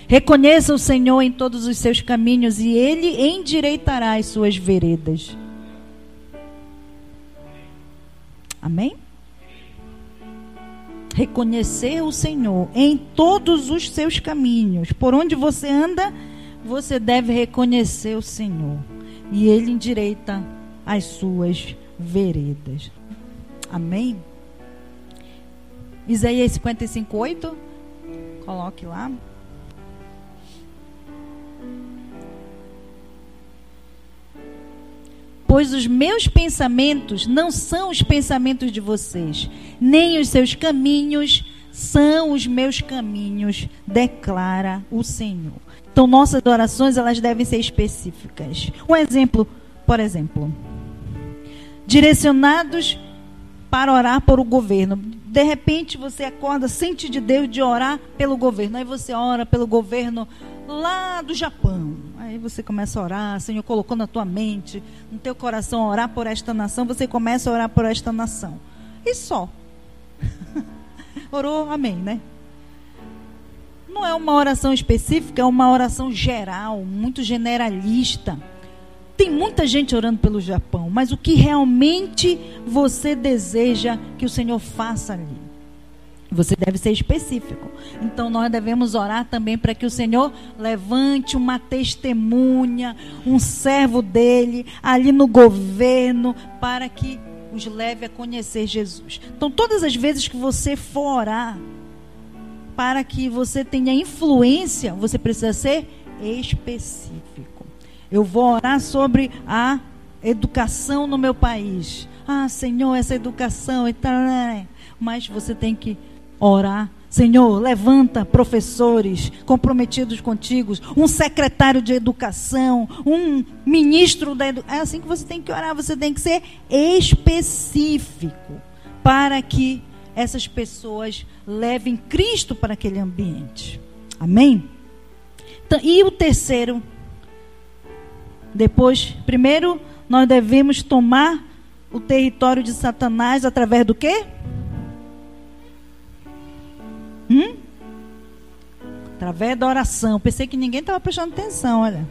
[0.08, 5.36] Reconheça o Senhor em todos os seus caminhos e ele endireitará as suas veredas.
[8.62, 8.94] Amém?
[11.16, 14.92] Reconhecer o Senhor em todos os seus caminhos.
[14.92, 16.14] Por onde você anda,
[16.64, 18.78] você deve reconhecer o Senhor.
[19.32, 20.42] E ele endireita
[20.86, 22.90] as suas veredas.
[23.70, 24.16] Amém?
[26.06, 27.56] Isaías 55, 8.
[28.44, 29.10] Coloque lá.
[35.52, 42.32] Pois os meus pensamentos não são os pensamentos de vocês, nem os seus caminhos são
[42.32, 45.52] os meus caminhos, declara o Senhor.
[45.92, 48.72] Então nossas orações elas devem ser específicas.
[48.88, 49.46] Um exemplo,
[49.86, 50.50] por exemplo,
[51.86, 52.98] direcionados
[53.70, 54.96] para orar por o governo.
[54.96, 58.78] De repente você acorda, sente de Deus de orar pelo governo.
[58.78, 60.26] Aí você ora pelo governo
[60.80, 61.96] lá do Japão.
[62.18, 66.26] Aí você começa a orar, Senhor colocou na tua mente, no teu coração orar por
[66.26, 68.58] esta nação, você começa a orar por esta nação.
[69.04, 69.48] E só.
[71.30, 72.20] Orou, amém, né?
[73.88, 78.38] Não é uma oração específica, é uma oração geral, muito generalista.
[79.16, 84.58] Tem muita gente orando pelo Japão, mas o que realmente você deseja que o Senhor
[84.58, 85.51] faça ali?
[86.32, 87.70] Você deve ser específico.
[88.00, 94.66] Então nós devemos orar também para que o Senhor levante uma testemunha, um servo dele
[94.82, 97.20] ali no governo, para que
[97.52, 99.20] os leve a conhecer Jesus.
[99.36, 101.58] Então todas as vezes que você for orar,
[102.74, 105.86] para que você tenha influência, você precisa ser
[106.22, 107.66] específico.
[108.10, 109.78] Eu vou orar sobre a
[110.22, 112.08] educação no meu país.
[112.26, 114.12] Ah, Senhor, essa educação e tal.
[114.12, 114.66] Né?
[114.98, 115.98] Mas você tem que
[116.48, 116.90] orar.
[117.08, 124.78] Senhor, levanta professores comprometidos contigo, um secretário de educação, um ministro da educação.
[124.78, 128.60] É assim que você tem que orar, você tem que ser específico
[129.02, 129.82] para que
[130.16, 133.78] essas pessoas levem Cristo para aquele ambiente.
[134.18, 134.68] Amém?
[135.66, 136.82] Então, e o terceiro
[138.54, 141.42] depois, primeiro, nós devemos tomar
[141.90, 144.26] o território de Satanás através do quê?
[147.32, 147.56] Hum?
[149.16, 150.20] Através da oração.
[150.20, 152.06] Pensei que ninguém estava prestando atenção, olha.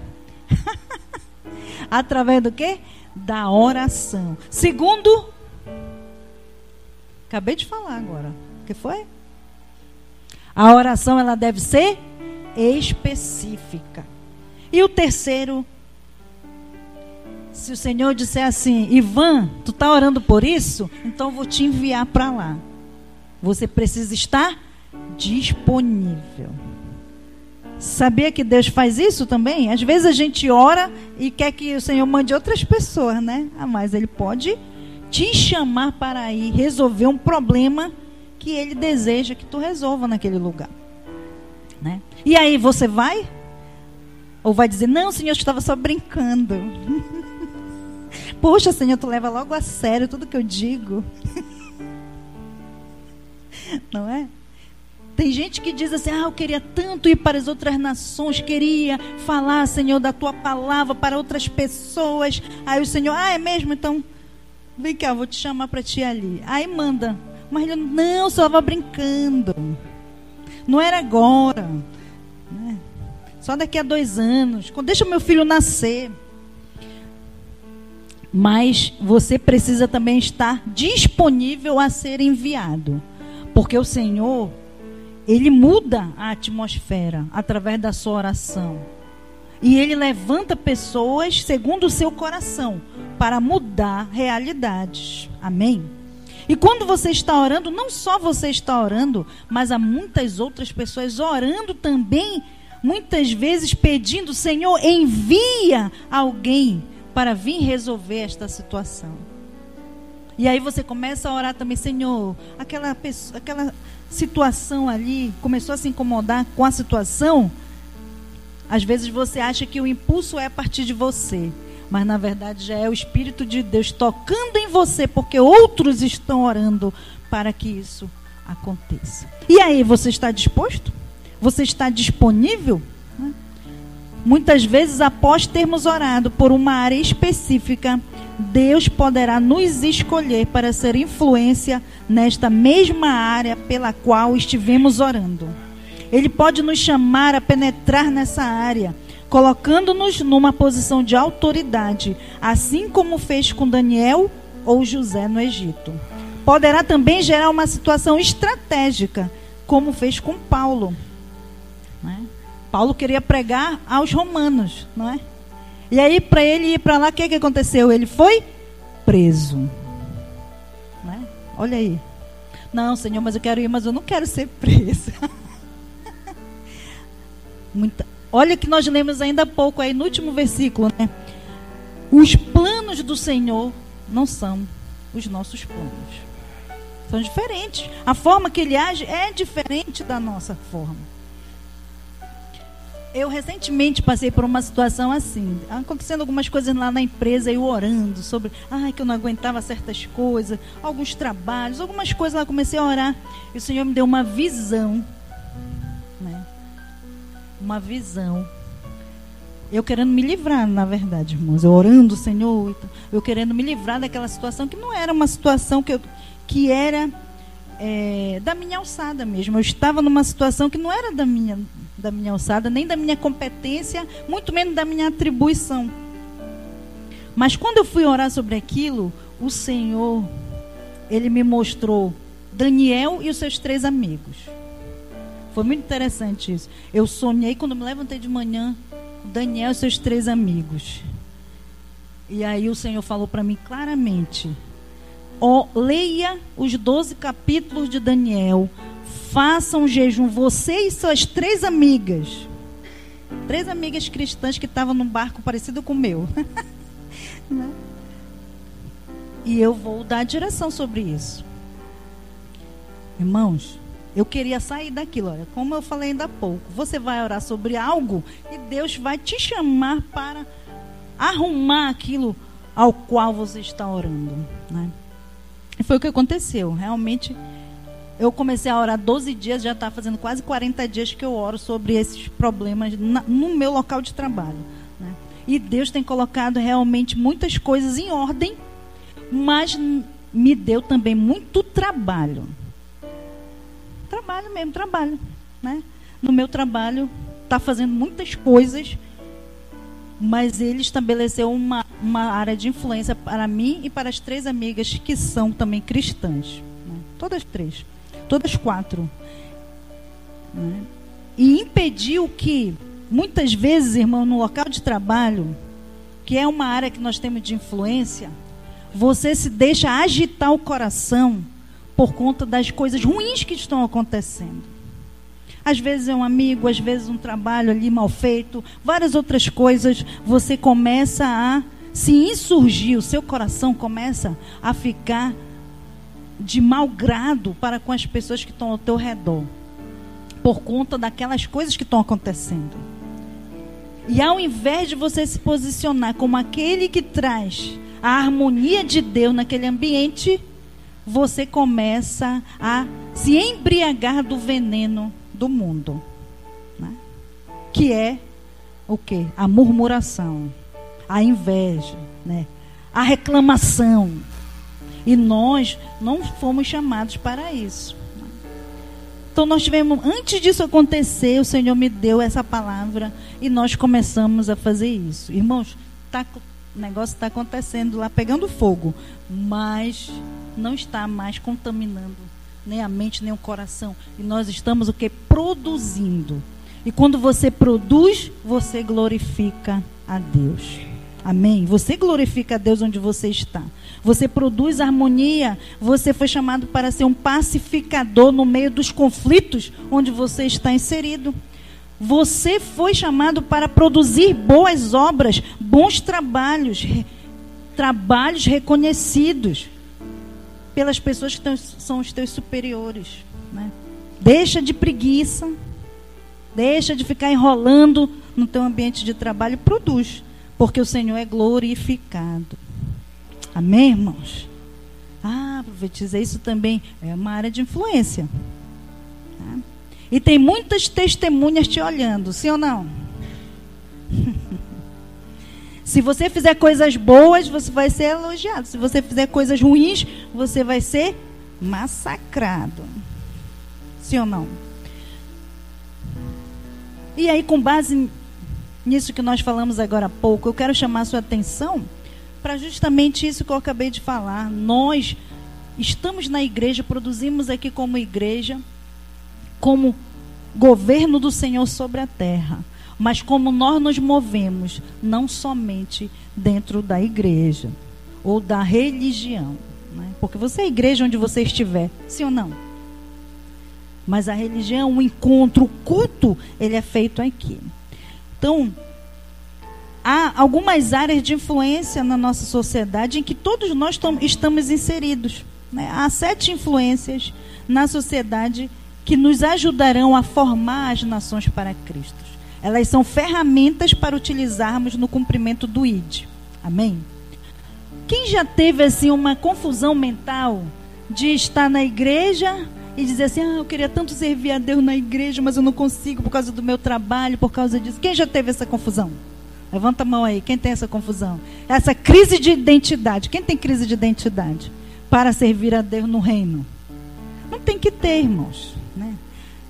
[1.91, 2.79] através do quê?
[3.15, 4.35] Da oração.
[4.49, 5.29] Segundo,
[7.27, 8.33] acabei de falar agora.
[8.63, 9.05] O que foi?
[10.55, 11.99] A oração ela deve ser
[12.55, 14.05] específica.
[14.71, 15.65] E o terceiro,
[17.51, 20.89] se o Senhor disser assim, Ivan, tu está orando por isso?
[21.05, 22.57] Então vou te enviar para lá.
[23.41, 24.57] Você precisa estar
[25.29, 26.49] disponível.
[27.77, 29.71] Sabia que Deus faz isso também?
[29.71, 33.47] Às vezes a gente ora e quer que o Senhor mande outras pessoas, né?
[33.57, 34.57] Ah, mas Ele pode
[35.09, 37.91] te chamar para ir resolver um problema
[38.39, 40.69] que Ele deseja que tu resolva naquele lugar.
[41.81, 42.01] Né?
[42.25, 43.27] E aí você vai?
[44.43, 46.55] Ou vai dizer, não, Senhor, eu estava só brincando.
[48.41, 51.03] Poxa, Senhor, tu leva logo a sério tudo que eu digo.
[53.91, 54.27] Não é?
[55.21, 58.99] Tem gente que diz assim: Ah, eu queria tanto ir para as outras nações, queria
[59.23, 62.41] falar, Senhor, da tua palavra para outras pessoas.
[62.65, 63.71] Aí o Senhor, ah, é mesmo?
[63.71, 64.03] Então,
[64.75, 66.41] vem cá, eu vou te chamar para ti ali.
[66.47, 67.15] Aí manda.
[67.51, 69.77] Mas ele, não, só estava brincando.
[70.67, 71.69] Não era agora.
[72.51, 72.79] Né?
[73.39, 74.73] Só daqui a dois anos.
[74.83, 76.09] Deixa o meu filho nascer.
[78.33, 82.99] Mas você precisa também estar disponível a ser enviado.
[83.53, 84.49] Porque o Senhor,
[85.31, 88.81] Ele muda a atmosfera através da sua oração.
[89.61, 92.81] E Ele levanta pessoas segundo o seu coração
[93.17, 95.29] para mudar realidades.
[95.41, 95.85] Amém?
[96.49, 101.17] E quando você está orando, não só você está orando, mas há muitas outras pessoas
[101.17, 102.43] orando também,
[102.83, 109.13] muitas vezes pedindo: Senhor, envia alguém para vir resolver esta situação.
[110.37, 113.73] E aí você começa a orar também, Senhor, aquela, pessoa, aquela
[114.11, 117.49] situação ali começou a se incomodar com a situação.
[118.69, 121.51] Às vezes você acha que o impulso é a partir de você,
[121.89, 126.43] mas na verdade já é o Espírito de Deus tocando em você, porque outros estão
[126.43, 126.93] orando
[127.29, 128.09] para que isso
[128.47, 129.25] aconteça.
[129.47, 130.91] E aí, você está disposto?
[131.41, 132.81] Você está disponível?
[134.23, 137.99] Muitas vezes, após termos orado por uma área específica,
[138.37, 145.47] Deus poderá nos escolher para ser influência nesta mesma área pela qual estivemos orando.
[146.11, 148.95] Ele pode nos chamar a penetrar nessa área,
[149.29, 154.29] colocando-nos numa posição de autoridade, assim como fez com Daniel
[154.65, 155.93] ou José no Egito.
[156.43, 159.31] Poderá também gerar uma situação estratégica,
[159.65, 160.93] como fez com Paulo.
[162.03, 162.19] Né?
[162.71, 165.19] Paulo queria pregar aos romanos, não é?
[165.91, 167.91] E aí, para ele ir para lá, o que, que aconteceu?
[167.91, 168.41] Ele foi
[169.05, 169.69] preso.
[171.03, 171.27] Né?
[171.57, 171.99] Olha aí.
[172.71, 175.11] Não, Senhor, mas eu quero ir, mas eu não quero ser preso.
[177.75, 178.05] Muita...
[178.31, 181.09] Olha que nós lemos ainda há pouco aí no último versículo, né?
[182.09, 183.73] Os planos do Senhor
[184.07, 184.65] não são
[185.13, 185.91] os nossos planos.
[187.09, 187.89] São diferentes.
[188.05, 191.10] A forma que ele age é diferente da nossa forma.
[193.13, 198.23] Eu recentemente passei por uma situação assim, acontecendo algumas coisas lá na empresa, eu orando
[198.23, 202.83] sobre, ai, que eu não aguentava certas coisas, alguns trabalhos, algumas coisas lá, comecei a
[202.83, 203.15] orar,
[203.53, 205.03] e o Senhor me deu uma visão,
[206.21, 206.45] né?
[207.59, 208.47] Uma visão.
[209.69, 212.75] Eu querendo me livrar, na verdade, irmãos, eu orando o Senhor,
[213.11, 216.01] eu querendo me livrar daquela situação que não era uma situação que, eu,
[216.47, 217.09] que era
[217.77, 219.57] é, da minha alçada mesmo.
[219.57, 221.57] Eu estava numa situação que não era da minha,
[222.01, 225.89] da minha alçada, nem da minha competência, muito menos da minha atribuição.
[227.35, 230.23] Mas quando eu fui orar sobre aquilo, o Senhor,
[231.09, 232.13] Ele me mostrou
[232.51, 234.35] Daniel e os seus três amigos.
[235.53, 236.69] Foi muito interessante isso.
[236.93, 238.75] Eu sonhei quando me levantei de manhã,
[239.23, 241.01] Daniel e seus três amigos.
[242.29, 244.49] E aí o Senhor falou para mim claramente:
[245.39, 248.69] oh, leia os 12 capítulos de Daniel,
[249.11, 252.47] faça um jejum, você e suas três amigas.
[253.47, 256.27] Três amigas cristãs que estavam num barco parecido com o meu.
[257.49, 257.69] Né?
[259.43, 261.43] e eu vou dar direção sobre isso.
[263.19, 263.79] Irmãos,
[264.15, 265.29] eu queria sair daquilo.
[265.29, 269.17] Olha, como eu falei ainda há pouco, você vai orar sobre algo e Deus vai
[269.17, 270.45] te chamar para
[271.17, 272.35] arrumar aquilo
[272.75, 274.45] ao qual você está orando.
[274.69, 274.89] Né?
[275.79, 276.73] E foi o que aconteceu.
[276.73, 277.35] Realmente,
[278.21, 281.57] eu comecei a orar 12 dias, já está fazendo quase 40 dias que eu oro
[281.57, 284.59] sobre esses problemas na, no meu local de trabalho.
[284.99, 285.11] Né?
[285.47, 288.55] E Deus tem colocado realmente muitas coisas em ordem,
[289.31, 289.75] mas
[290.31, 292.47] me deu também muito trabalho.
[294.07, 295.19] Trabalho mesmo, trabalho.
[295.59, 295.81] Né?
[296.21, 297.09] No meu trabalho,
[297.43, 298.97] está fazendo muitas coisas
[300.23, 305.01] mas ele estabeleceu uma, uma área de influência para mim e para as três amigas
[305.03, 306.61] que são também cristãs.
[306.85, 306.99] Né?
[307.17, 307.83] Todas três.
[308.31, 309.09] Todas quatro.
[310.53, 310.83] Né?
[311.37, 312.73] E impediu que,
[313.11, 315.53] muitas vezes, irmão, no local de trabalho,
[316.25, 318.29] que é uma área que nós temos de influência,
[318.95, 321.43] você se deixa agitar o coração
[321.93, 324.63] por conta das coisas ruins que estão acontecendo.
[325.65, 330.05] Às vezes é um amigo, às vezes um trabalho ali mal feito, várias outras coisas.
[330.25, 331.61] Você começa a
[331.91, 335.33] se insurgir, o seu coração começa a ficar
[336.41, 339.43] de mau grado para com as pessoas que estão ao teu redor,
[340.43, 342.75] por conta daquelas coisas que estão acontecendo.
[344.07, 349.33] E ao invés de você se posicionar como aquele que traz a harmonia de Deus
[349.33, 350.41] naquele ambiente,
[351.05, 356.01] você começa a se embriagar do veneno do mundo,
[356.79, 356.93] né?
[357.71, 358.19] que é
[358.87, 359.27] o que?
[359.37, 360.51] A murmuração,
[361.07, 362.47] a inveja, né?
[362.93, 364.11] a reclamação.
[365.05, 367.95] E nós não fomos chamados para isso.
[369.31, 374.49] Então nós tivemos, antes disso acontecer, o Senhor me deu essa palavra e nós começamos
[374.49, 375.31] a fazer isso.
[375.31, 376.25] Irmãos, está
[376.75, 378.93] o negócio está acontecendo lá, pegando fogo,
[379.29, 380.09] mas
[380.55, 382.15] não está mais contaminando
[382.65, 383.95] nem a mente, nem o coração.
[384.17, 385.09] E nós estamos o que?
[385.09, 386.41] Produzindo.
[386.85, 390.79] E quando você produz, você glorifica a Deus.
[391.23, 391.65] Amém?
[391.65, 393.63] Você glorifica a Deus onde você está.
[394.03, 395.57] Você produz harmonia.
[395.79, 401.33] Você foi chamado para ser um pacificador no meio dos conflitos onde você está inserido.
[401.99, 406.87] Você foi chamado para produzir boas obras, bons trabalhos,
[407.75, 409.69] trabalhos reconhecidos
[410.73, 413.23] pelas pessoas que são os teus superiores.
[413.53, 413.71] Né?
[414.19, 415.47] Deixa de preguiça,
[416.55, 420.23] deixa de ficar enrolando no teu ambiente de trabalho, produz,
[420.57, 422.57] porque o Senhor é glorificado.
[423.53, 424.47] Amém, irmãos?
[425.23, 428.27] Ah, profetizar isso também é uma área de influência.
[429.37, 429.59] Tá?
[430.11, 432.87] E tem muitas testemunhas te olhando, sim ou não?
[435.83, 438.65] Se você fizer coisas boas, você vai ser elogiado.
[438.65, 441.17] Se você fizer coisas ruins, você vai ser
[441.61, 442.83] massacrado.
[444.01, 444.47] Sim ou não?
[447.17, 448.09] E aí, com base
[448.85, 451.83] nisso que nós falamos agora há pouco, eu quero chamar a sua atenção
[452.41, 454.49] para justamente isso que eu acabei de falar.
[454.49, 455.15] Nós
[455.77, 458.59] estamos na igreja, produzimos aqui como igreja
[459.59, 459.95] como
[460.55, 462.59] governo do Senhor sobre a terra,
[462.97, 467.69] mas como nós nos movemos, não somente dentro da igreja
[468.23, 469.55] ou da religião.
[469.95, 470.09] Né?
[470.19, 472.51] Porque você é igreja onde você estiver, sim ou não?
[474.05, 477.59] Mas a religião, o encontro, o culto, ele é feito aqui.
[478.37, 478.73] Então,
[480.03, 485.45] há algumas áreas de influência na nossa sociedade em que todos nós estamos inseridos.
[485.71, 485.89] Né?
[485.91, 487.33] Há sete influências
[487.67, 488.69] na sociedade
[489.05, 492.15] que nos ajudarão a formar as nações para Cristo.
[492.61, 496.23] Elas são ferramentas para utilizarmos no cumprimento do ID.
[496.63, 497.03] Amém?
[498.07, 500.63] Quem já teve assim uma confusão mental
[501.09, 504.95] de estar na igreja e dizer assim: ah, eu queria tanto servir a Deus na
[504.95, 507.99] igreja, mas eu não consigo por causa do meu trabalho, por causa disso.
[507.99, 509.11] Quem já teve essa confusão?
[509.71, 511.39] Levanta a mão aí, quem tem essa confusão?
[511.67, 513.29] Essa crise de identidade.
[513.29, 514.71] Quem tem crise de identidade?
[515.09, 516.65] Para servir a Deus no reino.
[517.49, 518.75] Não tem que ter, irmãos.
[518.95, 519.15] Né?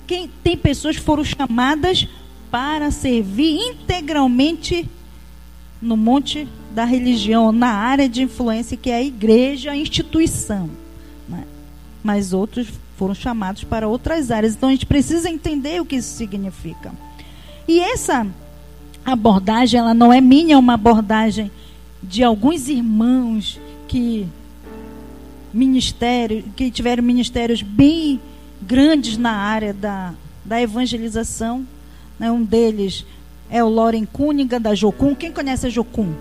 [0.06, 2.08] Quem, tem pessoas que foram chamadas
[2.50, 4.88] para servir integralmente
[5.80, 10.68] no monte da religião, na área de influência que é a igreja, a instituição.
[11.28, 11.44] Né?
[12.02, 14.54] Mas outros foram chamados para outras áreas.
[14.54, 16.92] Então a gente precisa entender o que isso significa.
[17.66, 18.26] E essa
[19.04, 21.50] abordagem, ela não é minha, é uma abordagem
[22.02, 24.26] de alguns irmãos que
[25.52, 28.20] ministério, que tiveram ministérios bem
[28.60, 31.66] grandes na área da, da evangelização.
[32.18, 32.30] Né?
[32.30, 33.04] Um deles
[33.50, 35.14] é o Loren Cunningham, da Jocum.
[35.14, 36.12] Quem conhece a Jocum?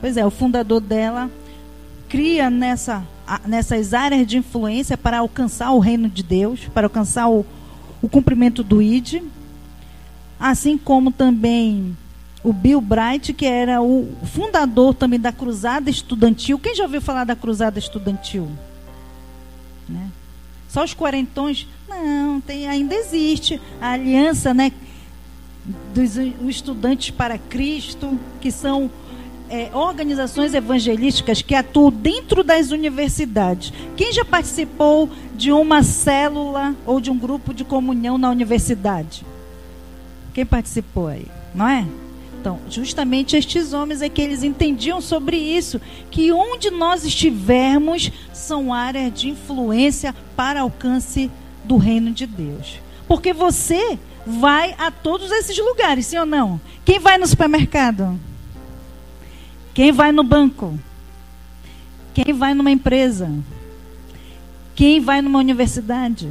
[0.00, 1.30] Pois é, o fundador dela
[2.08, 3.06] cria nessa,
[3.46, 7.44] nessas áreas de influência para alcançar o reino de Deus, para alcançar o,
[8.00, 9.22] o cumprimento do ID.
[10.40, 11.94] Assim como também
[12.42, 16.58] o Bill Bright, que era o fundador também da Cruzada Estudantil.
[16.58, 18.48] Quem já ouviu falar da Cruzada Estudantil?
[19.86, 20.08] Né?
[20.68, 21.68] Só os quarentões?
[21.86, 24.72] Não, tem, ainda existe a aliança né,
[25.92, 26.16] dos
[26.48, 28.90] estudantes para Cristo, que são
[29.50, 33.72] é, organizações evangelísticas que atuam dentro das universidades.
[33.96, 39.26] Quem já participou de uma célula ou de um grupo de comunhão na universidade?
[40.32, 41.26] Quem participou aí?
[41.54, 41.86] Não é?
[42.40, 45.78] Então, justamente estes homens é que eles entendiam sobre isso,
[46.10, 51.30] que onde nós estivermos são áreas de influência para alcance
[51.64, 52.80] do reino de Deus.
[53.06, 56.58] Porque você vai a todos esses lugares, sim ou não?
[56.82, 58.18] Quem vai no supermercado?
[59.74, 60.78] Quem vai no banco?
[62.14, 63.30] Quem vai numa empresa?
[64.74, 66.30] Quem vai numa universidade?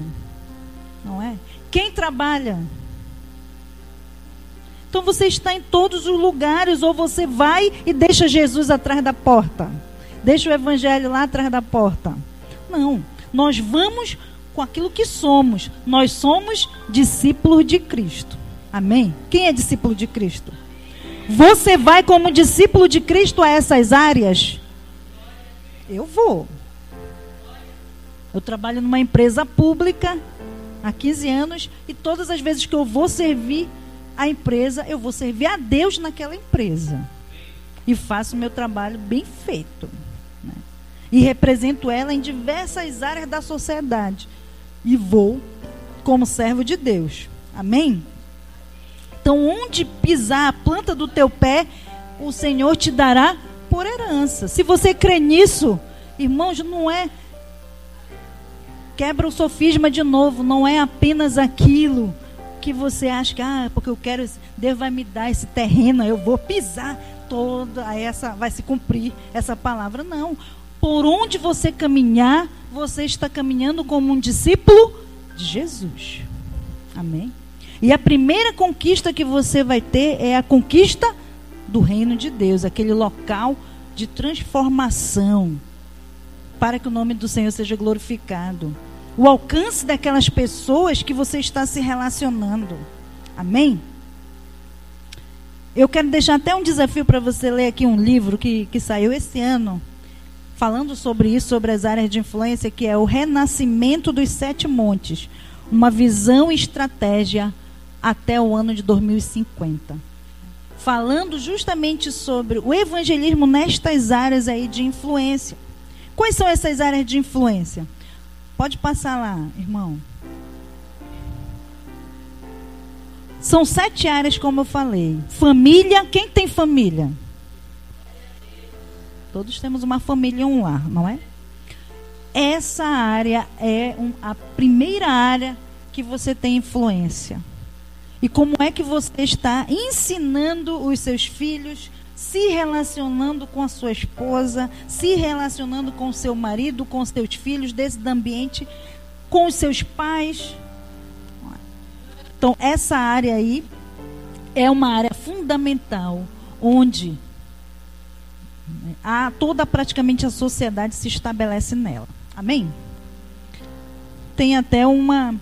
[1.05, 1.35] Não é?
[1.69, 2.57] Quem trabalha?
[4.89, 9.13] Então você está em todos os lugares, ou você vai e deixa Jesus atrás da
[9.13, 9.69] porta.
[10.23, 12.13] Deixa o evangelho lá atrás da porta.
[12.69, 13.03] Não.
[13.31, 14.17] Nós vamos
[14.53, 15.69] com aquilo que somos.
[15.85, 18.37] Nós somos discípulos de Cristo.
[18.73, 19.13] Amém?
[19.29, 20.51] Quem é discípulo de Cristo?
[21.29, 24.59] Você vai como discípulo de Cristo a essas áreas?
[25.87, 26.47] Eu vou.
[28.33, 30.17] Eu trabalho numa empresa pública
[30.83, 33.67] há 15 anos e todas as vezes que eu vou servir
[34.19, 37.07] a empresa, eu vou servir a Deus naquela empresa.
[37.87, 39.89] E faço o meu trabalho bem feito.
[40.43, 40.51] Né?
[41.09, 44.27] E represento ela em diversas áreas da sociedade.
[44.83, 45.39] E vou
[46.03, 47.29] como servo de Deus.
[47.55, 48.03] Amém?
[49.21, 51.65] Então, onde pisar a planta do teu pé,
[52.19, 53.37] o Senhor te dará
[53.69, 54.49] por herança.
[54.49, 55.79] Se você crê nisso,
[56.17, 57.09] irmãos, não é
[58.97, 62.13] quebra o sofisma de novo, não é apenas aquilo
[62.59, 66.17] que você acha que ah, porque eu quero, Deus vai me dar esse terreno, eu
[66.17, 66.99] vou pisar
[67.29, 70.35] toda essa vai se cumprir essa palavra não.
[70.81, 74.93] Por onde você caminhar, você está caminhando como um discípulo
[75.35, 76.21] de Jesus.
[76.95, 77.31] Amém.
[77.81, 81.13] E a primeira conquista que você vai ter é a conquista
[81.67, 83.55] do reino de Deus, aquele local
[83.95, 85.59] de transformação,
[86.59, 88.75] para que o nome do Senhor seja glorificado.
[89.19, 92.77] O alcance daquelas pessoas que você está se relacionando.
[93.35, 93.81] Amém?
[95.75, 99.11] Eu quero deixar até um desafio para você ler aqui um livro que, que saiu
[99.11, 99.81] esse ano,
[100.55, 105.29] falando sobre isso, sobre as áreas de influência, que é O Renascimento dos Sete Montes
[105.69, 107.53] uma visão e estratégia
[108.01, 109.97] até o ano de 2050.
[110.77, 115.57] Falando justamente sobre o evangelismo nestas áreas aí de influência.
[116.15, 117.85] Quais são essas áreas de influência?
[118.59, 119.97] Pode passar lá, irmão.
[123.39, 125.17] São sete áreas, como eu falei.
[125.29, 127.09] Família, quem tem família?
[129.31, 131.19] Todos temos uma família e um lar, não é?
[132.33, 135.57] Essa área é um, a primeira área
[135.93, 137.39] que você tem influência.
[138.21, 141.89] E como é que você está ensinando os seus filhos,
[142.19, 147.33] se relacionando com a sua esposa, se relacionando com o seu marido, com os seus
[147.33, 148.67] filhos, desse ambiente,
[149.29, 150.53] com os seus pais.
[152.37, 153.63] Então, essa área aí
[154.53, 156.25] é uma área fundamental,
[156.61, 157.17] onde
[159.01, 162.07] a, toda praticamente a sociedade se estabelece nela.
[162.35, 162.69] Amém?
[164.35, 165.33] Tem até uma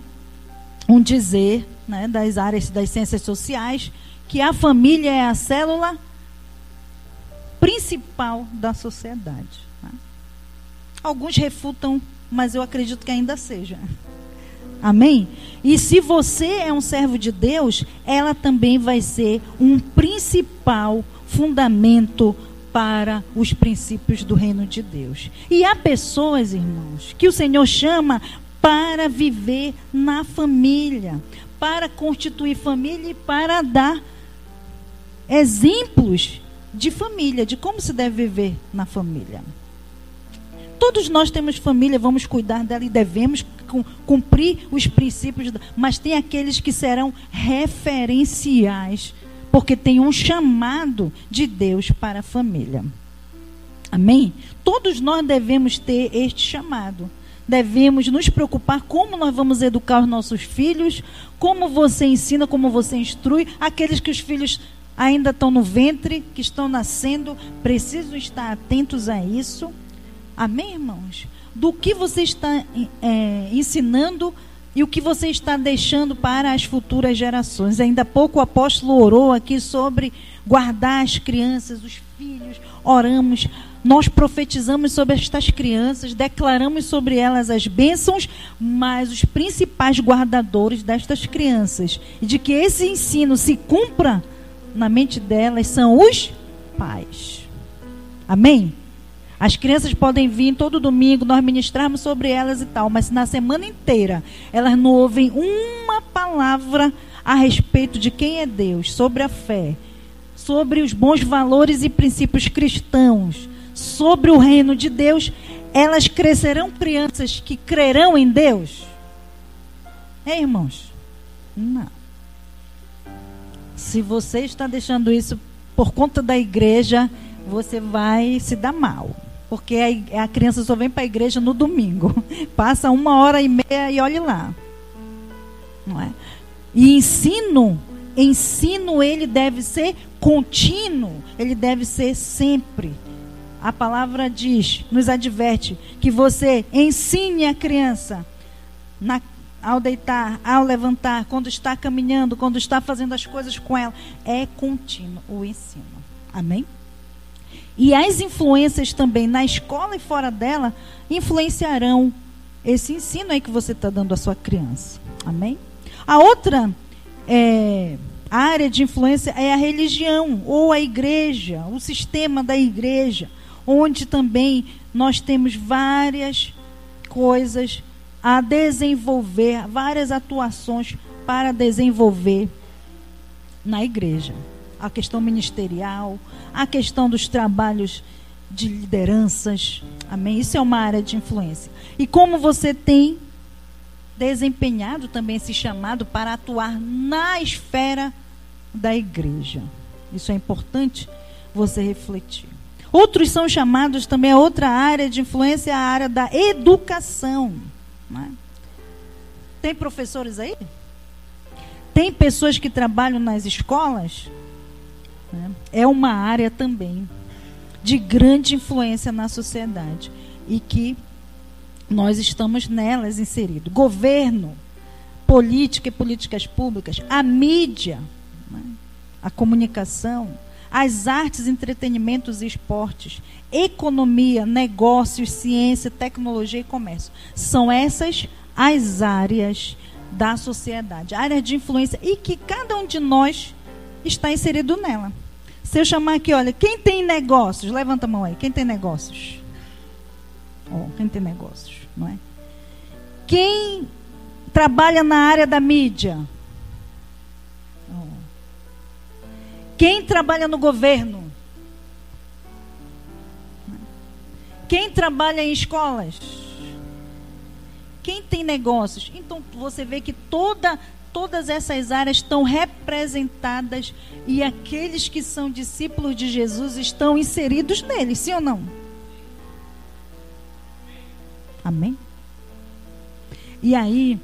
[0.88, 3.92] um dizer né, das áreas das ciências sociais
[4.28, 5.98] que a família é a célula
[7.88, 9.62] principal da sociedade.
[9.82, 9.90] Né?
[11.02, 13.80] Alguns refutam, mas eu acredito que ainda seja.
[14.82, 15.28] Amém?
[15.64, 22.36] E se você é um servo de Deus, ela também vai ser um principal fundamento
[22.74, 25.32] para os princípios do reino de Deus.
[25.50, 28.22] E há pessoas, irmãos, que o Senhor chama
[28.62, 31.22] para viver na família,
[31.58, 34.00] para constituir família e para dar
[35.30, 36.42] exemplos
[36.78, 39.42] de família, de como se deve viver na família.
[40.80, 43.46] Todos nós temos família, vamos cuidar dela e devemos
[44.06, 49.14] cumprir os princípios, mas tem aqueles que serão referenciais,
[49.52, 52.86] porque tem um chamado de Deus para a família.
[53.92, 54.32] Amém?
[54.64, 57.10] Todos nós devemos ter este chamado
[57.48, 61.02] devemos nos preocupar como nós vamos educar os nossos filhos,
[61.40, 64.60] como você ensina, como você instrui, aqueles que os filhos
[64.98, 69.72] ainda estão no ventre, que estão nascendo, precisam estar atentos a isso.
[70.36, 71.28] Amém, irmãos?
[71.54, 72.64] Do que você está
[73.02, 74.34] é, ensinando
[74.76, 77.80] e o que você está deixando para as futuras gerações.
[77.80, 80.12] Ainda pouco o apóstolo orou aqui sobre
[80.46, 83.48] guardar as crianças, os filhos, oramos
[83.88, 88.28] nós profetizamos sobre estas crianças, declaramos sobre elas as bênçãos,
[88.60, 94.22] mas os principais guardadores destas crianças e de que esse ensino se cumpra
[94.78, 96.32] na mente delas são os
[96.78, 97.48] pais.
[98.28, 98.74] Amém?
[99.40, 103.66] As crianças podem vir todo domingo, nós ministrarmos sobre elas e tal, mas na semana
[103.66, 106.92] inteira elas não ouvem uma palavra
[107.24, 109.76] a respeito de quem é Deus, sobre a fé,
[110.36, 115.32] sobre os bons valores e princípios cristãos, sobre o reino de Deus,
[115.74, 118.86] elas crescerão crianças que crerão em Deus?
[120.26, 120.92] É, irmãos?
[121.56, 121.97] Não.
[123.88, 125.40] Se você está deixando isso
[125.76, 127.10] por conta da igreja,
[127.48, 129.16] você vai se dar mal.
[129.50, 132.24] Porque a, a criança só vem para a igreja no domingo.
[132.56, 134.54] Passa uma hora e meia e olhe lá.
[135.86, 136.10] Não é?
[136.76, 137.80] E ensino,
[138.16, 142.94] ensino ele deve ser contínuo, ele deve ser sempre
[143.62, 148.26] a palavra diz, nos adverte, que você ensine a criança
[149.00, 149.22] na,
[149.68, 153.94] ao deitar, ao levantar, quando está caminhando, quando está fazendo as coisas com ela.
[154.24, 155.84] É contínuo o ensino.
[156.34, 156.66] Amém?
[157.78, 160.74] E as influências também na escola e fora dela
[161.10, 162.14] influenciarão
[162.64, 165.02] esse ensino aí que você está dando à sua criança.
[165.26, 165.58] Amém?
[166.08, 166.72] A outra
[167.28, 167.98] é,
[168.32, 173.30] área de influência é a religião ou a igreja, o sistema da igreja
[173.68, 174.64] onde também
[174.94, 176.54] nós temos várias
[177.10, 177.84] coisas
[178.30, 182.50] a desenvolver, várias atuações para desenvolver
[183.64, 184.34] na igreja.
[184.78, 186.20] a questão ministerial,
[186.54, 188.04] a questão dos trabalhos
[188.52, 189.82] de lideranças.
[190.12, 190.40] Amém?
[190.40, 191.72] Isso é uma área de influência.
[191.98, 193.18] E como você tem
[194.18, 198.12] desempenhado também esse chamado para atuar na esfera
[198.74, 199.64] da igreja.
[200.12, 201.08] Isso é importante
[201.56, 202.50] você refletir.
[202.92, 207.77] Outros são chamados também a outra área de influência, a área da educação.
[208.16, 208.32] É?
[209.62, 210.56] Tem professores aí?
[211.94, 214.30] Tem pessoas que trabalham nas escolas?
[215.74, 217.10] É, é uma área também
[217.84, 220.12] de grande influência na sociedade
[220.48, 220.98] e que
[221.90, 223.72] nós estamos nelas inseridos.
[223.72, 224.56] Governo,
[225.26, 228.00] política e políticas públicas, a mídia,
[228.50, 228.62] né?
[229.22, 230.30] a comunicação,
[230.72, 237.12] as artes, entretenimentos e esportes, economia, negócios, ciência, tecnologia e comércio.
[237.36, 239.78] São essas as áreas
[240.12, 243.54] da sociedade, áreas de influência e que cada um de nós
[244.04, 245.12] está inserido nela.
[245.64, 247.72] Se eu chamar aqui, olha, quem tem negócios?
[247.72, 248.36] Levanta a mão aí.
[248.36, 249.40] Quem tem negócios?
[250.72, 252.18] Oh, quem tem negócios, não é?
[253.28, 253.88] Quem
[254.54, 256.18] trabalha na área da mídia?
[259.78, 261.32] Quem trabalha no governo?
[264.68, 266.20] Quem trabalha em escolas?
[268.02, 269.12] Quem tem negócios?
[269.14, 270.80] Então você vê que toda
[271.14, 273.92] todas essas áreas estão representadas
[274.28, 278.62] e aqueles que são discípulos de Jesus estão inseridos nele, sim ou não?
[281.64, 281.98] Amém?
[283.64, 284.20] E aí,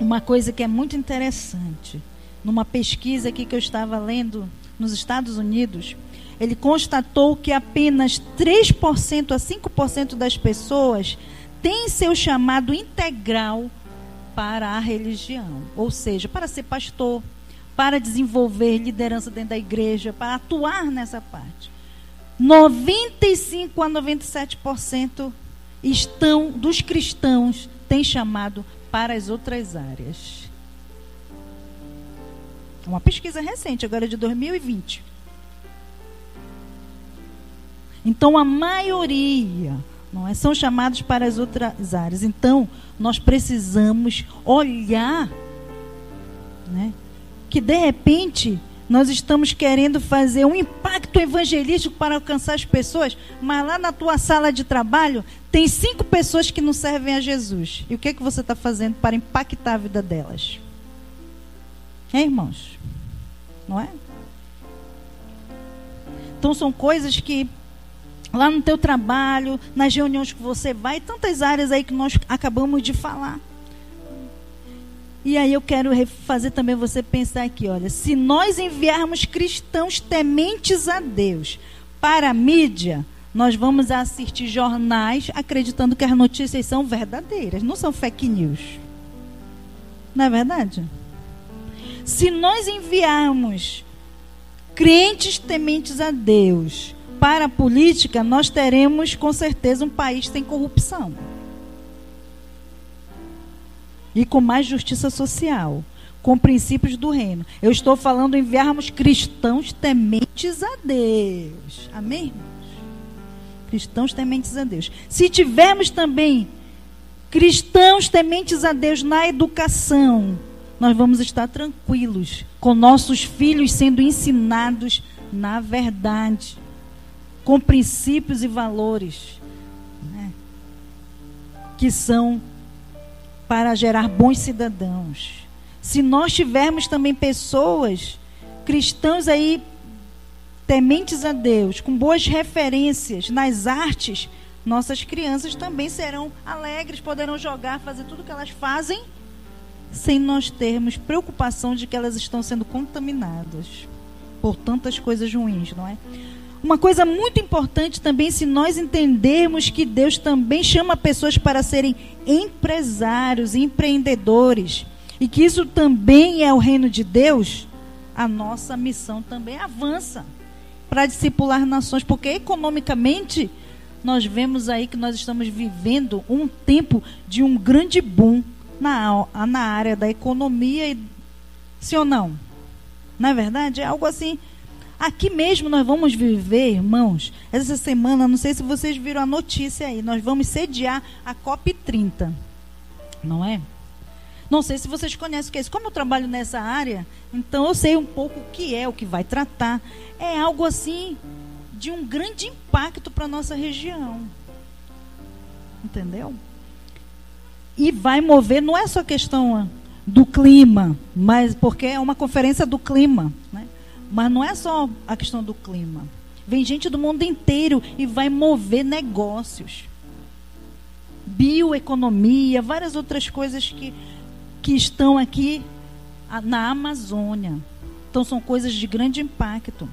[0.00, 2.00] uma coisa que é muito interessante,
[2.42, 4.48] numa pesquisa aqui que eu estava lendo
[4.78, 5.96] nos Estados Unidos,
[6.38, 11.16] ele constatou que apenas 3% a 5% das pessoas
[11.62, 13.70] têm seu chamado integral
[14.34, 17.22] para a religião, ou seja, para ser pastor,
[17.74, 21.70] para desenvolver liderança dentro da igreja, para atuar nessa parte.
[22.38, 25.32] 95 a 97%
[25.82, 30.45] estão dos cristãos têm chamado para as outras áreas.
[32.86, 35.02] Uma pesquisa recente, agora de 2020.
[38.04, 39.76] Então a maioria
[40.12, 40.32] não é?
[40.32, 42.22] São chamados para as outras áreas.
[42.22, 42.66] Então,
[42.98, 45.28] nós precisamos olhar
[46.68, 46.92] né?
[47.50, 48.58] que de repente
[48.88, 54.16] nós estamos querendo fazer um impacto evangelístico para alcançar as pessoas, mas lá na tua
[54.16, 57.84] sala de trabalho tem cinco pessoas que não servem a Jesus.
[57.90, 60.60] E o que, é que você está fazendo para impactar a vida delas?
[62.16, 62.78] É, irmãos?
[63.68, 63.90] Não é?
[66.38, 67.46] Então são coisas que
[68.32, 72.82] lá no teu trabalho, nas reuniões que você vai, tantas áreas aí que nós acabamos
[72.82, 73.38] de falar.
[75.26, 80.88] E aí eu quero fazer também você pensar aqui, olha, se nós enviarmos cristãos tementes
[80.88, 81.58] a Deus
[82.00, 83.04] para a mídia,
[83.34, 88.60] nós vamos assistir jornais acreditando que as notícias são verdadeiras, não são fake news.
[90.14, 90.82] Não é verdade?
[92.06, 93.84] Se nós enviarmos
[94.76, 101.12] crentes tementes a Deus para a política, nós teremos com certeza um país sem corrupção
[104.14, 105.84] e com mais justiça social,
[106.22, 107.44] com princípios do reino.
[107.60, 111.90] Eu estou falando enviarmos cristãos tementes a Deus.
[111.92, 112.32] Amém?
[113.68, 114.92] Cristãos tementes a Deus.
[115.08, 116.46] Se tivermos também
[117.32, 120.38] cristãos tementes a Deus na educação,
[120.78, 125.02] nós vamos estar tranquilos com nossos filhos sendo ensinados
[125.32, 126.58] na verdade
[127.44, 129.40] com princípios e valores
[130.12, 130.32] né,
[131.78, 132.40] que são
[133.46, 135.46] para gerar bons cidadãos.
[135.80, 138.18] Se nós tivermos também pessoas,
[138.64, 139.62] cristãos aí,
[140.66, 144.28] tementes a Deus, com boas referências nas artes,
[144.64, 149.00] nossas crianças também serão alegres, poderão jogar, fazer tudo o que elas fazem,
[149.90, 153.88] sem nós termos preocupação de que elas estão sendo contaminadas
[154.40, 155.96] por tantas coisas ruins, não é?
[156.62, 161.94] Uma coisa muito importante também, se nós entendermos que Deus também chama pessoas para serem
[162.26, 164.84] empresários, empreendedores,
[165.20, 167.68] e que isso também é o reino de Deus,
[168.14, 170.24] a nossa missão também avança
[170.88, 173.50] para discipular nações, porque economicamente
[174.02, 178.42] nós vemos aí que nós estamos vivendo um tempo de um grande boom
[178.80, 180.96] na, na área da economia,
[181.80, 182.38] sim ou não?
[183.18, 183.80] Não é verdade?
[183.80, 184.38] É algo assim
[184.98, 189.86] Aqui mesmo nós vamos viver, irmãos, essa semana, não sei se vocês viram a notícia
[189.86, 192.32] aí, nós vamos sediar a COP30.
[193.22, 193.60] Não é?
[194.48, 195.70] Não sei se vocês conhecem o que é isso.
[195.70, 199.04] Como eu trabalho nessa área, então eu sei um pouco o que é, o que
[199.04, 199.82] vai tratar.
[200.18, 201.16] É algo assim
[201.74, 204.26] de um grande impacto para a nossa região.
[205.84, 206.34] Entendeu?
[207.76, 209.68] E vai mover, não é só questão
[210.06, 213.66] do clima, mas porque é uma conferência do clima, né?
[214.10, 216.04] Mas não é só a questão do clima.
[216.46, 219.84] Vem gente do mundo inteiro e vai mover negócios.
[221.26, 223.92] Bioeconomia, várias outras coisas que,
[224.62, 225.60] que estão aqui
[226.44, 227.58] na Amazônia.
[228.08, 229.88] Então são coisas de grande impacto.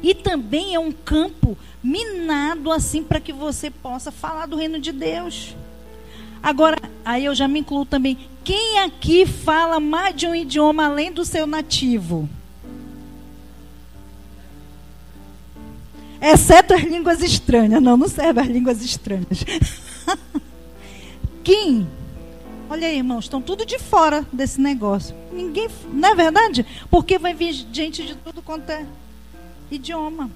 [0.00, 4.92] E também é um campo minado assim para que você possa falar do reino de
[4.92, 5.56] Deus.
[6.42, 8.16] Agora, aí eu já me incluo também.
[8.44, 12.28] Quem aqui fala mais de um idioma além do seu nativo?
[16.20, 17.82] Exceto as línguas estranhas.
[17.82, 19.44] Não, não serve as línguas estranhas.
[21.44, 21.86] Quem?
[22.70, 25.14] Olha aí, irmãos, estão tudo de fora desse negócio.
[25.32, 26.66] Ninguém, não é verdade?
[26.90, 28.84] Porque vai vir gente de tudo quanto é
[29.70, 30.30] idioma.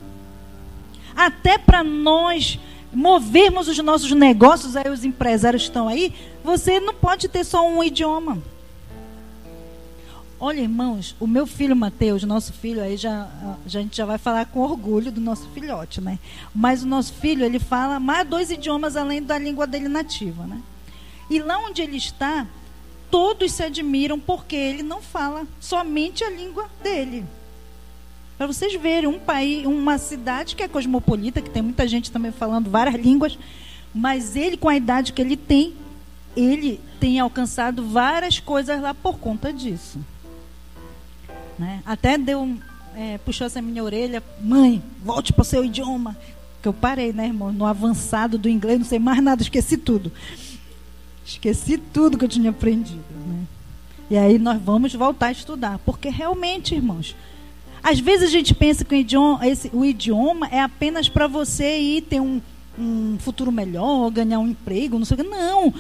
[1.14, 2.58] Até para nós
[2.92, 6.14] movermos os nossos negócios, aí os empresários estão aí,
[6.44, 8.38] você não pode ter só um idioma.
[10.38, 13.28] Olha, irmãos, o meu filho Mateus, nosso filho, aí já,
[13.64, 16.18] a gente já vai falar com orgulho do nosso filhote, né?
[16.52, 20.60] Mas o nosso filho, ele fala mais dois idiomas além da língua dele nativa, né?
[21.30, 22.44] E lá onde ele está,
[23.08, 27.24] todos se admiram porque ele não fala somente a língua dele.
[28.36, 32.32] Para vocês verem, um país, uma cidade que é cosmopolita, que tem muita gente também
[32.32, 33.38] falando várias línguas,
[33.94, 35.74] mas ele, com a idade que ele tem,
[36.36, 39.98] ele tem alcançado várias coisas lá por conta disso.
[41.58, 41.82] Né?
[41.84, 42.56] Até deu,
[42.96, 46.16] é, puxou essa minha orelha, mãe, volte para o seu idioma.
[46.62, 47.52] Que eu parei, né, irmão?
[47.52, 50.12] No avançado do inglês, não sei mais nada, esqueci tudo.
[51.24, 53.04] Esqueci tudo que eu tinha aprendido.
[53.26, 53.44] Né?
[54.10, 55.78] E aí nós vamos voltar a estudar.
[55.78, 57.16] Porque realmente, irmãos,
[57.82, 61.78] às vezes a gente pensa que o idioma, esse, o idioma é apenas para você
[61.78, 62.40] ir ter um,
[62.78, 65.28] um futuro melhor, ganhar um emprego, não sei o que.
[65.28, 65.74] Não.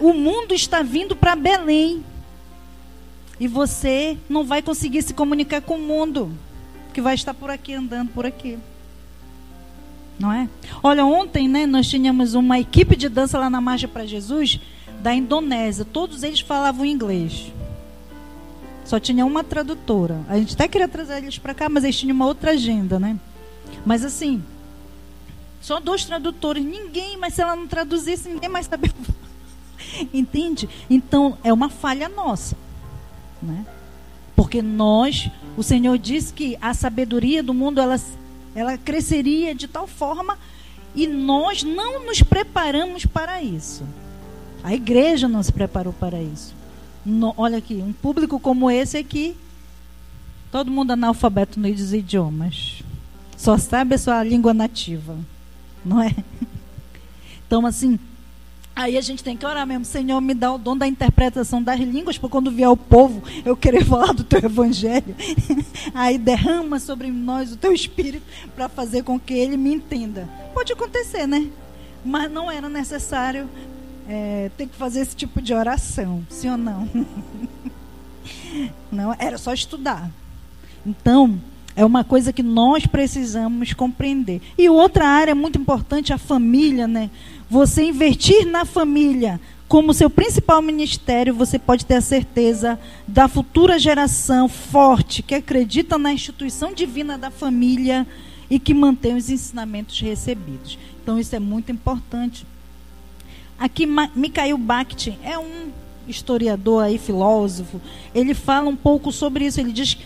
[0.00, 2.04] o mundo está vindo para Belém.
[3.38, 6.32] E você não vai conseguir se comunicar com o mundo
[6.92, 8.58] que vai estar por aqui, andando por aqui.
[10.18, 10.48] Não é?
[10.82, 14.60] Olha, ontem né, nós tínhamos uma equipe de dança lá na Marcha para Jesus
[15.02, 15.84] da Indonésia.
[15.84, 17.52] Todos eles falavam inglês.
[18.84, 20.20] Só tinha uma tradutora.
[20.28, 23.18] A gente até queria trazer eles para cá, mas eles tinham uma outra agenda, né?
[23.84, 24.42] Mas assim,
[25.60, 26.64] só dois tradutores.
[26.64, 28.92] Ninguém, mas se ela não traduzisse, ninguém mais sabia.
[30.12, 30.68] Entende?
[30.90, 32.56] Então, é uma falha nossa.
[33.42, 33.64] Né?
[34.36, 37.98] Porque nós, o Senhor diz que a sabedoria do mundo ela,
[38.54, 40.38] ela cresceria de tal forma
[40.94, 43.84] e nós não nos preparamos para isso.
[44.62, 46.54] A igreja não se preparou para isso.
[47.04, 49.36] No, olha aqui, um público como esse aqui,
[50.50, 52.82] todo mundo analfabeto nos idiomas.
[53.36, 55.16] Só sabe a sua língua nativa.
[55.84, 56.14] Não é?
[57.46, 57.98] Então, assim,
[58.76, 61.78] Aí a gente tem que orar mesmo, Senhor, me dá o dom da interpretação das
[61.78, 65.14] línguas, para quando vier o povo eu querer falar do teu evangelho.
[65.94, 68.26] Aí derrama sobre nós o teu espírito
[68.56, 70.28] para fazer com que ele me entenda.
[70.52, 71.48] Pode acontecer, né?
[72.04, 73.48] Mas não era necessário
[74.08, 76.88] é, ter que fazer esse tipo de oração, sim ou não?
[78.90, 80.10] Não, era só estudar.
[80.86, 81.40] Então,
[81.76, 84.40] é uma coisa que nós precisamos compreender.
[84.56, 87.10] E outra área muito importante, a família, né?
[87.50, 92.78] Você investir na família como seu principal ministério, você pode ter a certeza
[93.08, 98.06] da futura geração forte que acredita na instituição divina da família
[98.48, 100.78] e que mantém os ensinamentos recebidos.
[101.02, 102.46] Então isso é muito importante.
[103.64, 105.72] Aqui Mikhail Bakhtin é um
[106.06, 107.80] historiador aí, filósofo.
[108.14, 109.58] Ele fala um pouco sobre isso.
[109.58, 109.96] Ele diz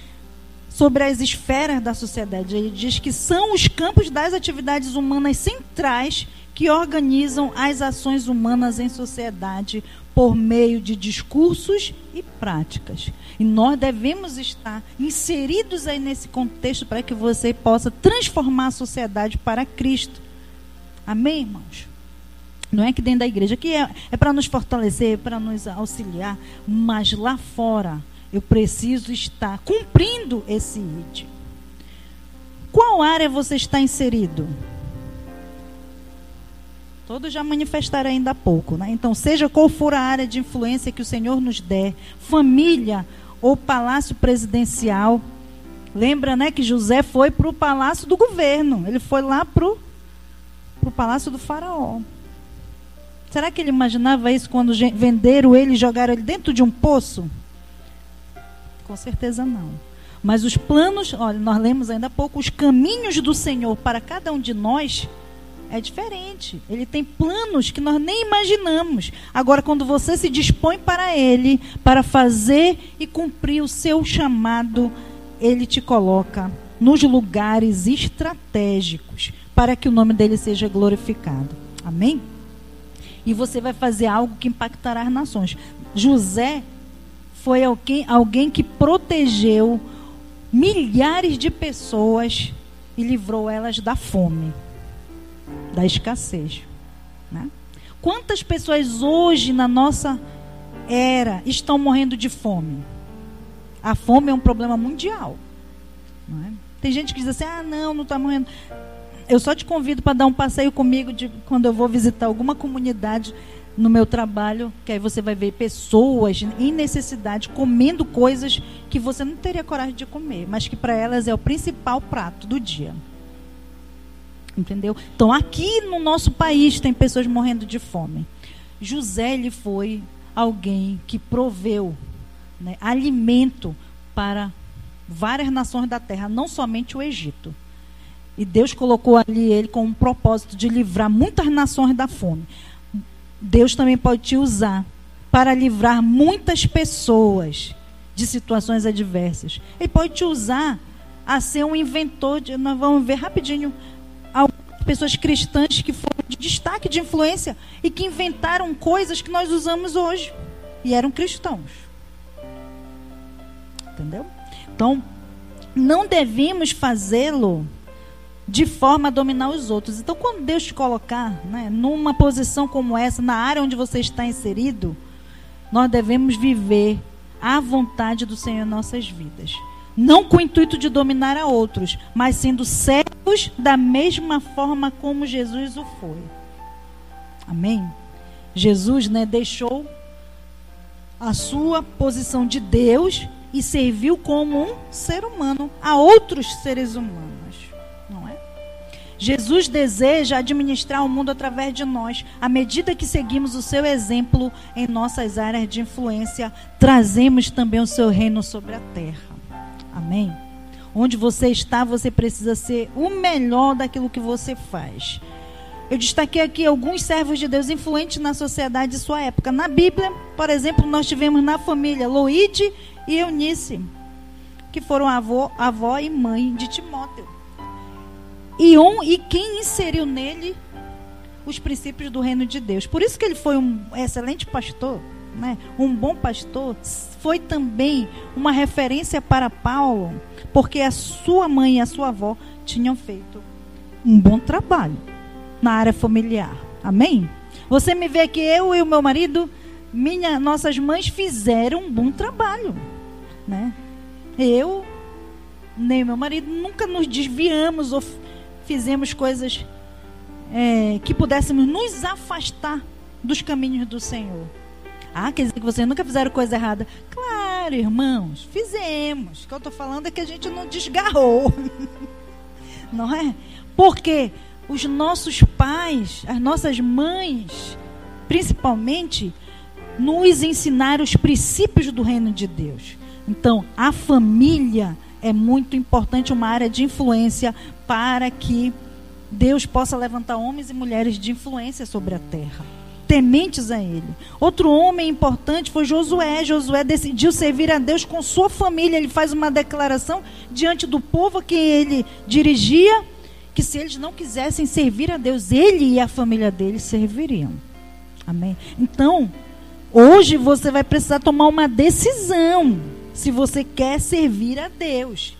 [0.70, 2.54] sobre as esferas da sociedade.
[2.54, 8.78] Ele diz que são os campos das atividades humanas centrais que organizam as ações humanas
[8.78, 9.82] em sociedade
[10.14, 13.11] por meio de discursos e práticas.
[13.40, 19.36] E nós devemos estar inseridos aí nesse contexto para que você possa transformar a sociedade
[19.36, 20.22] para Cristo.
[21.04, 21.88] Amém, irmãos?
[22.70, 26.38] Não é que dentro da igreja, que é, é para nos fortalecer, para nos auxiliar,
[26.66, 28.02] mas lá fora
[28.32, 31.24] eu preciso estar cumprindo esse ID.
[32.70, 34.46] Qual área você está inserido?
[37.06, 38.90] Todos já manifestaram ainda há pouco, né?
[38.90, 43.06] Então, seja qual for a área de influência que o Senhor nos der, família
[43.40, 45.18] ou palácio presidencial.
[45.94, 48.84] Lembra, né, que José foi para o palácio do governo.
[48.86, 52.00] Ele foi lá para o palácio do faraó.
[53.31, 57.29] Será que ele imaginava isso quando venderam ele e jogaram ele dentro de um poço?
[58.87, 59.70] Com certeza não.
[60.22, 64.33] Mas os planos, olha, nós lemos ainda há pouco, os caminhos do Senhor para cada
[64.33, 65.09] um de nós
[65.70, 66.61] é diferente.
[66.68, 69.12] Ele tem planos que nós nem imaginamos.
[69.33, 74.91] Agora, quando você se dispõe para Ele, para fazer e cumprir o seu chamado,
[75.41, 76.51] Ele te coloca
[76.81, 81.51] nos lugares estratégicos para que o nome dele seja glorificado.
[81.85, 82.20] Amém?
[83.24, 85.56] E você vai fazer algo que impactará as nações.
[85.94, 86.62] José
[87.34, 89.80] foi alguém, alguém que protegeu
[90.52, 92.52] milhares de pessoas
[92.96, 94.52] e livrou elas da fome
[95.74, 96.62] da escassez.
[97.30, 97.48] Né?
[98.00, 100.20] Quantas pessoas hoje na nossa
[100.88, 102.82] era estão morrendo de fome?
[103.82, 105.36] A fome é um problema mundial.
[106.46, 106.50] É?
[106.80, 108.48] Tem gente que diz assim: ah, não, não está morrendo.
[109.29, 112.55] Eu só te convido para dar um passeio comigo de, quando eu vou visitar alguma
[112.55, 113.35] comunidade
[113.76, 118.61] no meu trabalho, que aí você vai ver pessoas em necessidade comendo coisas
[118.91, 122.47] que você não teria coragem de comer, mas que para elas é o principal prato
[122.47, 122.95] do dia.
[124.57, 124.97] Entendeu?
[125.14, 128.26] Então, aqui no nosso país tem pessoas morrendo de fome.
[128.81, 130.03] José ele foi
[130.35, 131.95] alguém que proveu
[132.61, 133.76] né, alimento
[134.14, 134.53] para
[135.09, 137.55] várias nações da terra, não somente o Egito.
[138.39, 142.47] E Deus colocou ali ele com um propósito de livrar muitas nações da fome.
[143.41, 144.86] Deus também pode te usar
[145.30, 147.74] para livrar muitas pessoas
[148.14, 149.61] de situações adversas.
[149.78, 150.78] Ele pode te usar
[151.26, 152.57] a ser um inventor de.
[152.57, 153.74] Nós vamos ver rapidinho
[154.89, 159.95] pessoas cristãs que foram de destaque, de influência e que inventaram coisas que nós usamos
[159.97, 160.32] hoje
[160.82, 161.70] e eram cristãos.
[163.93, 164.24] Entendeu?
[164.74, 165.03] Então,
[165.74, 167.66] não devemos fazê-lo
[168.49, 170.01] de forma a dominar os outros.
[170.01, 174.24] Então, quando Deus te colocar né, numa posição como essa, na área onde você está
[174.24, 174.96] inserido,
[175.70, 176.99] nós devemos viver
[177.40, 179.53] à vontade do Senhor em nossas vidas
[180.01, 185.26] não com o intuito de dominar a outros, mas sendo servos da mesma forma como
[185.26, 186.22] Jesus o foi.
[187.49, 187.84] Amém?
[188.55, 189.84] Jesus né, deixou
[191.18, 197.38] a sua posição de Deus e serviu como um ser humano a outros seres humanos?
[199.18, 202.24] Jesus deseja administrar o mundo através de nós.
[202.40, 207.86] À medida que seguimos o seu exemplo em nossas áreas de influência, trazemos também o
[207.86, 209.36] seu reino sobre a terra.
[209.92, 210.32] Amém?
[210.94, 215.20] Onde você está, você precisa ser o melhor daquilo que você faz.
[215.90, 219.50] Eu destaquei aqui alguns servos de Deus influentes na sociedade de sua época.
[219.50, 222.72] Na Bíblia, por exemplo, nós tivemos na família Loide
[223.08, 223.80] e Eunice,
[224.70, 227.38] que foram avô, avó e mãe de Timóteo.
[228.59, 230.56] E, um, e quem inseriu nele
[231.46, 232.86] os princípios do reino de Deus.
[232.86, 235.00] Por isso que ele foi um excelente pastor
[235.38, 236.76] né, um bom pastor,
[237.20, 240.20] foi também uma referência para Paulo,
[240.52, 243.42] porque a sua mãe e a sua avó tinham feito
[244.04, 244.96] um bom trabalho
[245.62, 246.54] na área familiar.
[246.82, 247.28] Amém?
[247.68, 249.48] Você me vê que eu e o meu marido,
[249.92, 252.74] minha, nossas mães fizeram um bom trabalho,
[253.46, 253.72] né?
[254.38, 254.84] Eu
[255.76, 258.02] nem meu marido nunca nos desviamos ou
[258.68, 259.64] fizemos coisas
[260.52, 262.82] é, que pudéssemos nos afastar
[263.24, 264.46] dos caminhos do Senhor.
[265.14, 266.86] Ah, quer dizer que vocês nunca fizeram coisa errada.
[267.10, 269.44] Claro, irmãos, fizemos.
[269.44, 271.50] O que eu estou falando é que a gente não desgarrou.
[272.92, 273.34] não é?
[273.74, 274.30] Porque
[274.68, 277.78] os nossos pais, as nossas mães,
[278.28, 279.32] principalmente,
[279.98, 282.98] nos ensinaram os princípios do reino de Deus.
[283.26, 287.54] Então, a família é muito importante, uma área de influência
[287.86, 288.72] para que
[289.30, 292.64] Deus possa levantar homens e mulheres de influência sobre a terra
[293.08, 294.04] tementes a ele.
[294.38, 296.44] Outro homem importante foi Josué.
[296.44, 298.98] Josué decidiu servir a Deus com sua família.
[298.98, 303.02] Ele faz uma declaração diante do povo a quem ele dirigia,
[303.54, 307.52] que se eles não quisessem servir a Deus, ele e a família dele serviriam.
[308.26, 308.54] Amém.
[308.78, 309.32] Então,
[309.90, 312.78] hoje você vai precisar tomar uma decisão
[313.18, 315.36] se você quer servir a Deus.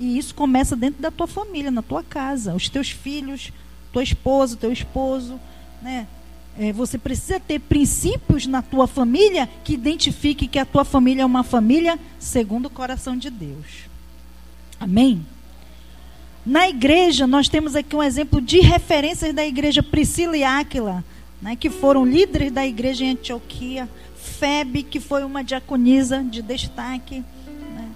[0.00, 3.52] E isso começa dentro da tua família, na tua casa, os teus filhos,
[3.92, 5.38] tua esposa, teu esposo,
[5.80, 6.06] né?
[6.58, 11.26] É, você precisa ter princípios na tua família que identifique que a tua família é
[11.26, 13.88] uma família segundo o coração de Deus.
[14.80, 15.24] Amém?
[16.44, 21.04] Na igreja, nós temos aqui um exemplo de referências da igreja Priscila e Áquila,
[21.40, 23.88] né, que foram líderes da igreja em Antioquia.
[24.38, 27.24] Febe, que foi uma diaconisa de destaque.
[27.74, 27.88] Né.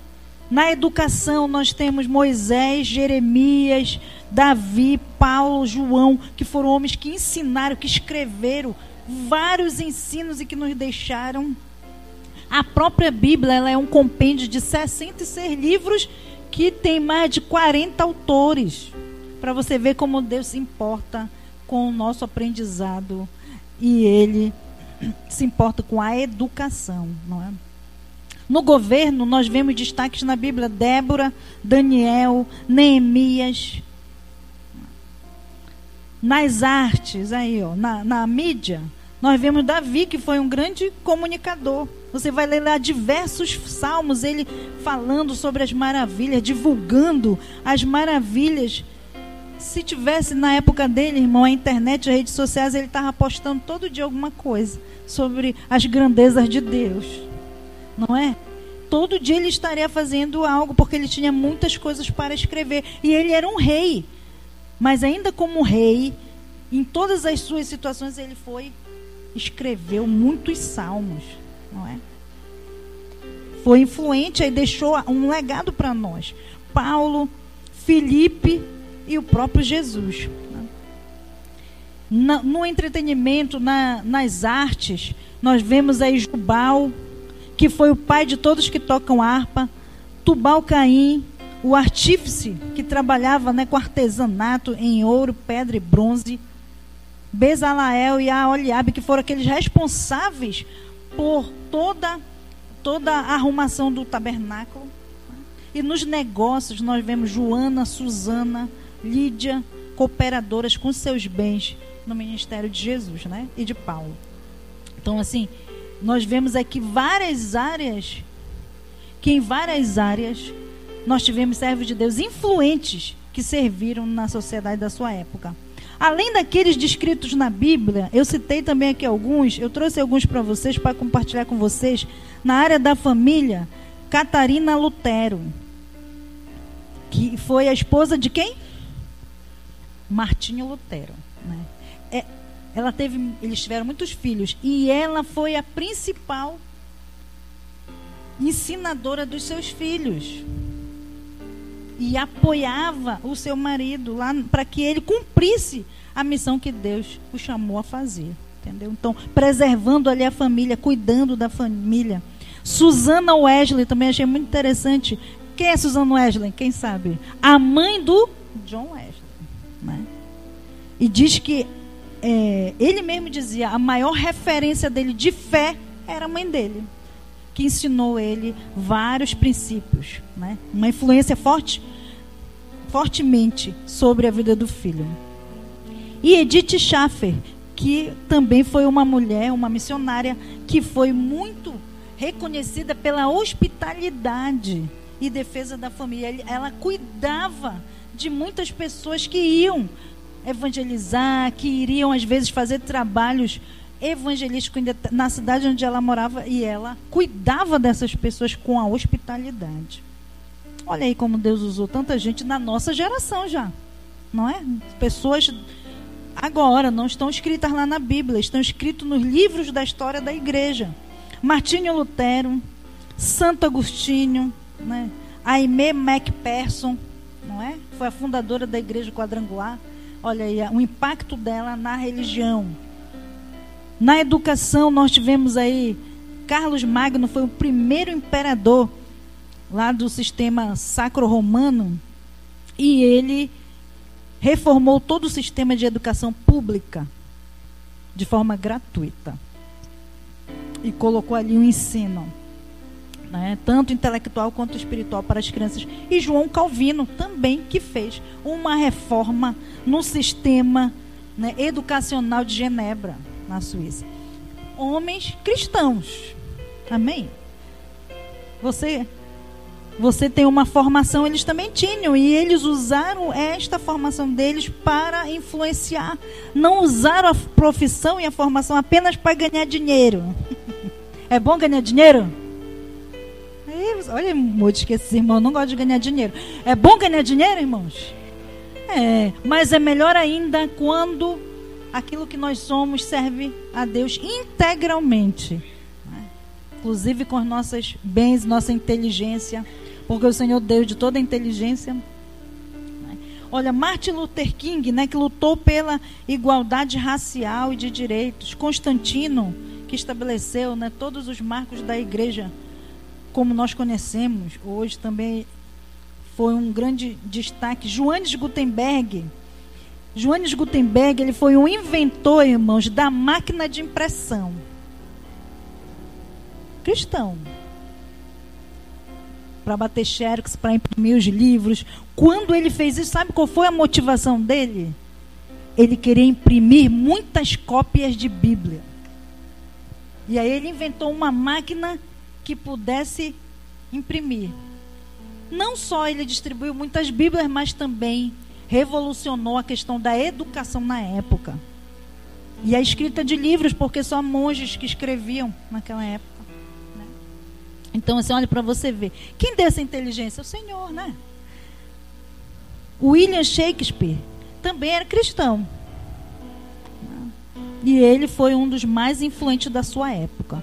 [0.51, 7.86] Na educação, nós temos Moisés, Jeremias, Davi, Paulo, João, que foram homens que ensinaram, que
[7.86, 8.74] escreveram,
[9.28, 11.57] vários ensinos e que nos deixaram.
[12.51, 16.09] A própria Bíblia ela é um compêndio de 66 livros
[16.51, 18.93] que tem mais de 40 autores.
[19.40, 21.30] Para você ver como Deus se importa
[21.66, 23.28] com o nosso aprendizado
[23.80, 24.53] e ele
[25.28, 27.50] se importa com a educação, não é?
[28.48, 31.32] No governo, nós vemos destaques na Bíblia: Débora,
[31.62, 33.82] Daniel, Neemias.
[36.22, 38.80] Nas artes, aí, ó, na, na mídia,
[39.22, 41.88] nós vemos Davi, que foi um grande comunicador.
[42.12, 44.46] Você vai ler lá diversos salmos, ele
[44.84, 48.84] falando sobre as maravilhas, divulgando as maravilhas.
[49.63, 53.89] Se tivesse na época dele, irmão, a internet, as redes sociais, ele estava postando todo
[53.89, 57.07] dia alguma coisa sobre as grandezas de Deus.
[57.97, 58.37] Não é?
[58.91, 62.85] Todo dia ele estaria fazendo algo, porque ele tinha muitas coisas para escrever.
[63.03, 64.05] E ele era um rei.
[64.79, 66.13] Mas ainda como rei,
[66.71, 68.73] em todas as suas situações, ele foi,
[69.35, 71.23] escreveu muitos salmos
[71.73, 71.99] não é?
[73.65, 76.35] Foi influente e deixou um legado para nós.
[76.73, 77.29] Paulo,
[77.73, 78.63] Felipe
[79.07, 80.28] e o próprio Jesus.
[80.50, 82.40] Né?
[82.44, 86.90] no entretenimento, na, nas artes, nós vemos aí Jubal,
[87.57, 89.68] que foi o pai de todos que tocam harpa,
[90.22, 91.24] Tubal Caim,
[91.62, 96.38] o artífice que trabalhava né, com artesanato em ouro, pedra e bronze,
[97.32, 100.66] Bezalael e Aoliabe, que foram aqueles responsáveis
[101.16, 102.20] por toda,
[102.82, 104.86] toda a arrumação do tabernáculo.
[105.74, 108.68] E nos negócios nós vemos Joana, Susana,
[109.05, 109.62] Lídia,
[109.96, 111.76] cooperadoras com seus bens
[112.07, 113.48] no ministério de Jesus, né?
[113.57, 114.16] E de Paulo.
[115.00, 115.48] Então, assim,
[116.00, 118.22] nós vemos aqui várias áreas
[119.20, 120.53] que em várias áreas
[121.07, 125.55] nós tivemos servos de Deus influentes que serviram na sociedade da sua época.
[125.98, 130.76] Além daqueles descritos na Bíblia, eu citei também aqui alguns, eu trouxe alguns para vocês,
[130.76, 132.07] para compartilhar com vocês.
[132.42, 133.68] Na área da família,
[134.11, 135.40] Catarina Lutero,
[137.09, 138.55] que foi a esposa de quem?
[140.13, 141.15] Martinho Lutero.
[141.45, 141.59] Né?
[142.11, 142.25] É,
[142.75, 146.59] ela teve, eles tiveram muitos filhos e ela foi a principal
[148.41, 150.43] ensinadora dos seus filhos
[151.99, 157.39] e apoiava o seu marido lá para que ele cumprisse a missão que Deus o
[157.39, 158.33] chamou a fazer.
[158.61, 158.93] Entendeu?
[158.93, 162.23] Então, preservando ali a família, cuidando da família.
[162.63, 165.19] Susana Wesley, também achei muito interessante.
[165.57, 166.53] Quem é Susana Wesley?
[166.53, 167.19] Quem sabe?
[167.41, 168.29] A mãe do
[168.65, 169.22] John Wesley.
[169.83, 170.01] Né?
[171.01, 171.66] E diz que
[172.22, 175.76] é, ele mesmo dizia a maior referência dele de fé
[176.07, 176.85] era a mãe dele,
[177.55, 180.57] que ensinou ele vários princípios, né?
[180.72, 181.83] Uma influência forte,
[182.89, 185.07] fortemente sobre a vida do filho.
[186.22, 187.35] E Edith Schaffer,
[187.74, 191.74] que também foi uma mulher, uma missionária, que foi muito
[192.16, 194.85] reconhecida pela hospitalidade
[195.20, 196.45] e defesa da família.
[196.47, 197.83] Ela cuidava
[198.15, 199.89] de muitas pessoas que iam
[200.47, 203.61] evangelizar, que iriam às vezes fazer trabalhos
[204.01, 204.83] evangelísticos
[205.13, 210.03] na cidade onde ela morava e ela cuidava dessas pessoas com a hospitalidade.
[210.85, 213.71] Olha aí como Deus usou tanta gente na nossa geração já,
[214.33, 214.61] não é?
[214.99, 215.55] Pessoas
[216.35, 220.93] agora, não estão escritas lá na Bíblia, estão escritas nos livros da história da igreja.
[221.41, 222.61] Martinho Lutero,
[223.17, 225.09] Santo Agostinho, né?
[225.45, 226.97] Aimee MacPherson,
[227.63, 227.79] é?
[227.97, 229.79] Foi a fundadora da igreja quadrangular.
[230.22, 232.67] Olha aí, o impacto dela na religião.
[234.01, 235.97] Na educação, nós tivemos aí
[236.47, 238.89] Carlos Magno foi o primeiro imperador
[239.71, 241.99] lá do sistema sacro-romano
[242.79, 243.51] e ele
[244.39, 247.07] reformou todo o sistema de educação pública
[248.14, 249.39] de forma gratuita.
[250.84, 252.30] E colocou ali um ensino,
[253.33, 255.87] né, tanto intelectual quanto espiritual para as crianças.
[256.11, 259.57] E João Calvino também que fez uma reforma
[259.87, 260.92] no sistema
[261.37, 263.17] né, educacional de Genebra,
[263.49, 264.04] na Suíça.
[264.76, 266.34] Homens cristãos.
[266.91, 267.30] Amém?
[268.63, 269.07] Você
[269.99, 276.17] você tem uma formação, eles também tinham, e eles usaram esta formação deles para influenciar.
[276.54, 280.34] Não usaram a profissão e a formação apenas para ganhar dinheiro.
[281.29, 282.42] é bom ganhar dinheiro?
[284.08, 286.32] Olha, mude que esses irmãos não gostam de ganhar dinheiro.
[286.64, 288.14] É bom ganhar dinheiro, irmãos?
[288.88, 291.38] É, mas é melhor ainda quando
[291.92, 295.54] aquilo que nós somos serve a Deus integralmente.
[296.11, 296.24] Né?
[296.78, 299.64] Inclusive com os nossos bens, nossa inteligência
[300.07, 301.96] porque o Senhor Deus de toda inteligência.
[303.50, 308.54] Olha, Martin Luther King, né, que lutou pela igualdade racial e de direitos.
[308.54, 309.54] Constantino,
[309.88, 312.50] que estabeleceu né, todos os marcos da igreja
[313.33, 315.46] como nós conhecemos hoje, também
[316.37, 317.88] foi um grande destaque.
[317.88, 319.25] Johannes Gutenberg.
[320.14, 324.53] Johannes Gutenberg ele foi um inventor, irmãos, da máquina de impressão.
[326.84, 327.37] Cristão.
[329.64, 331.87] Para bater xerox, para imprimir os livros.
[332.14, 334.92] Quando ele fez isso, sabe qual foi a motivação dele?
[335.76, 338.80] Ele queria imprimir muitas cópias de Bíblia.
[340.29, 341.99] E aí ele inventou uma máquina
[342.45, 343.35] que pudesse
[343.93, 344.51] imprimir.
[345.51, 348.33] Não só ele distribuiu muitas Bíblias, mas também
[348.67, 351.59] revolucionou a questão da educação na época.
[352.64, 356.45] E a escrita de livros, porque só monges que escreviam naquela época.
[356.97, 357.05] Né?
[357.93, 359.13] Então, assim, olha para você ver.
[359.37, 360.41] Quem deu essa inteligência?
[360.41, 361.14] O Senhor, né?
[363.03, 364.17] William Shakespeare
[364.63, 365.67] também era cristão.
[367.85, 370.63] E ele foi um dos mais influentes da sua época.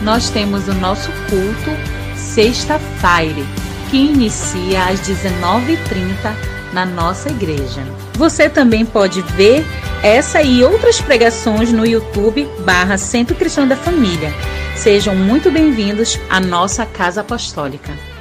[0.01, 1.71] nós temos o nosso culto
[2.15, 3.45] Sexta Fire,
[3.89, 6.33] que inicia às 19h30
[6.73, 7.81] na nossa igreja.
[8.13, 9.65] Você também pode ver
[10.03, 14.33] essa e outras pregações no YouTube barra Centro Cristão da Família.
[14.75, 18.16] Sejam muito bem-vindos à nossa Casa Apostólica.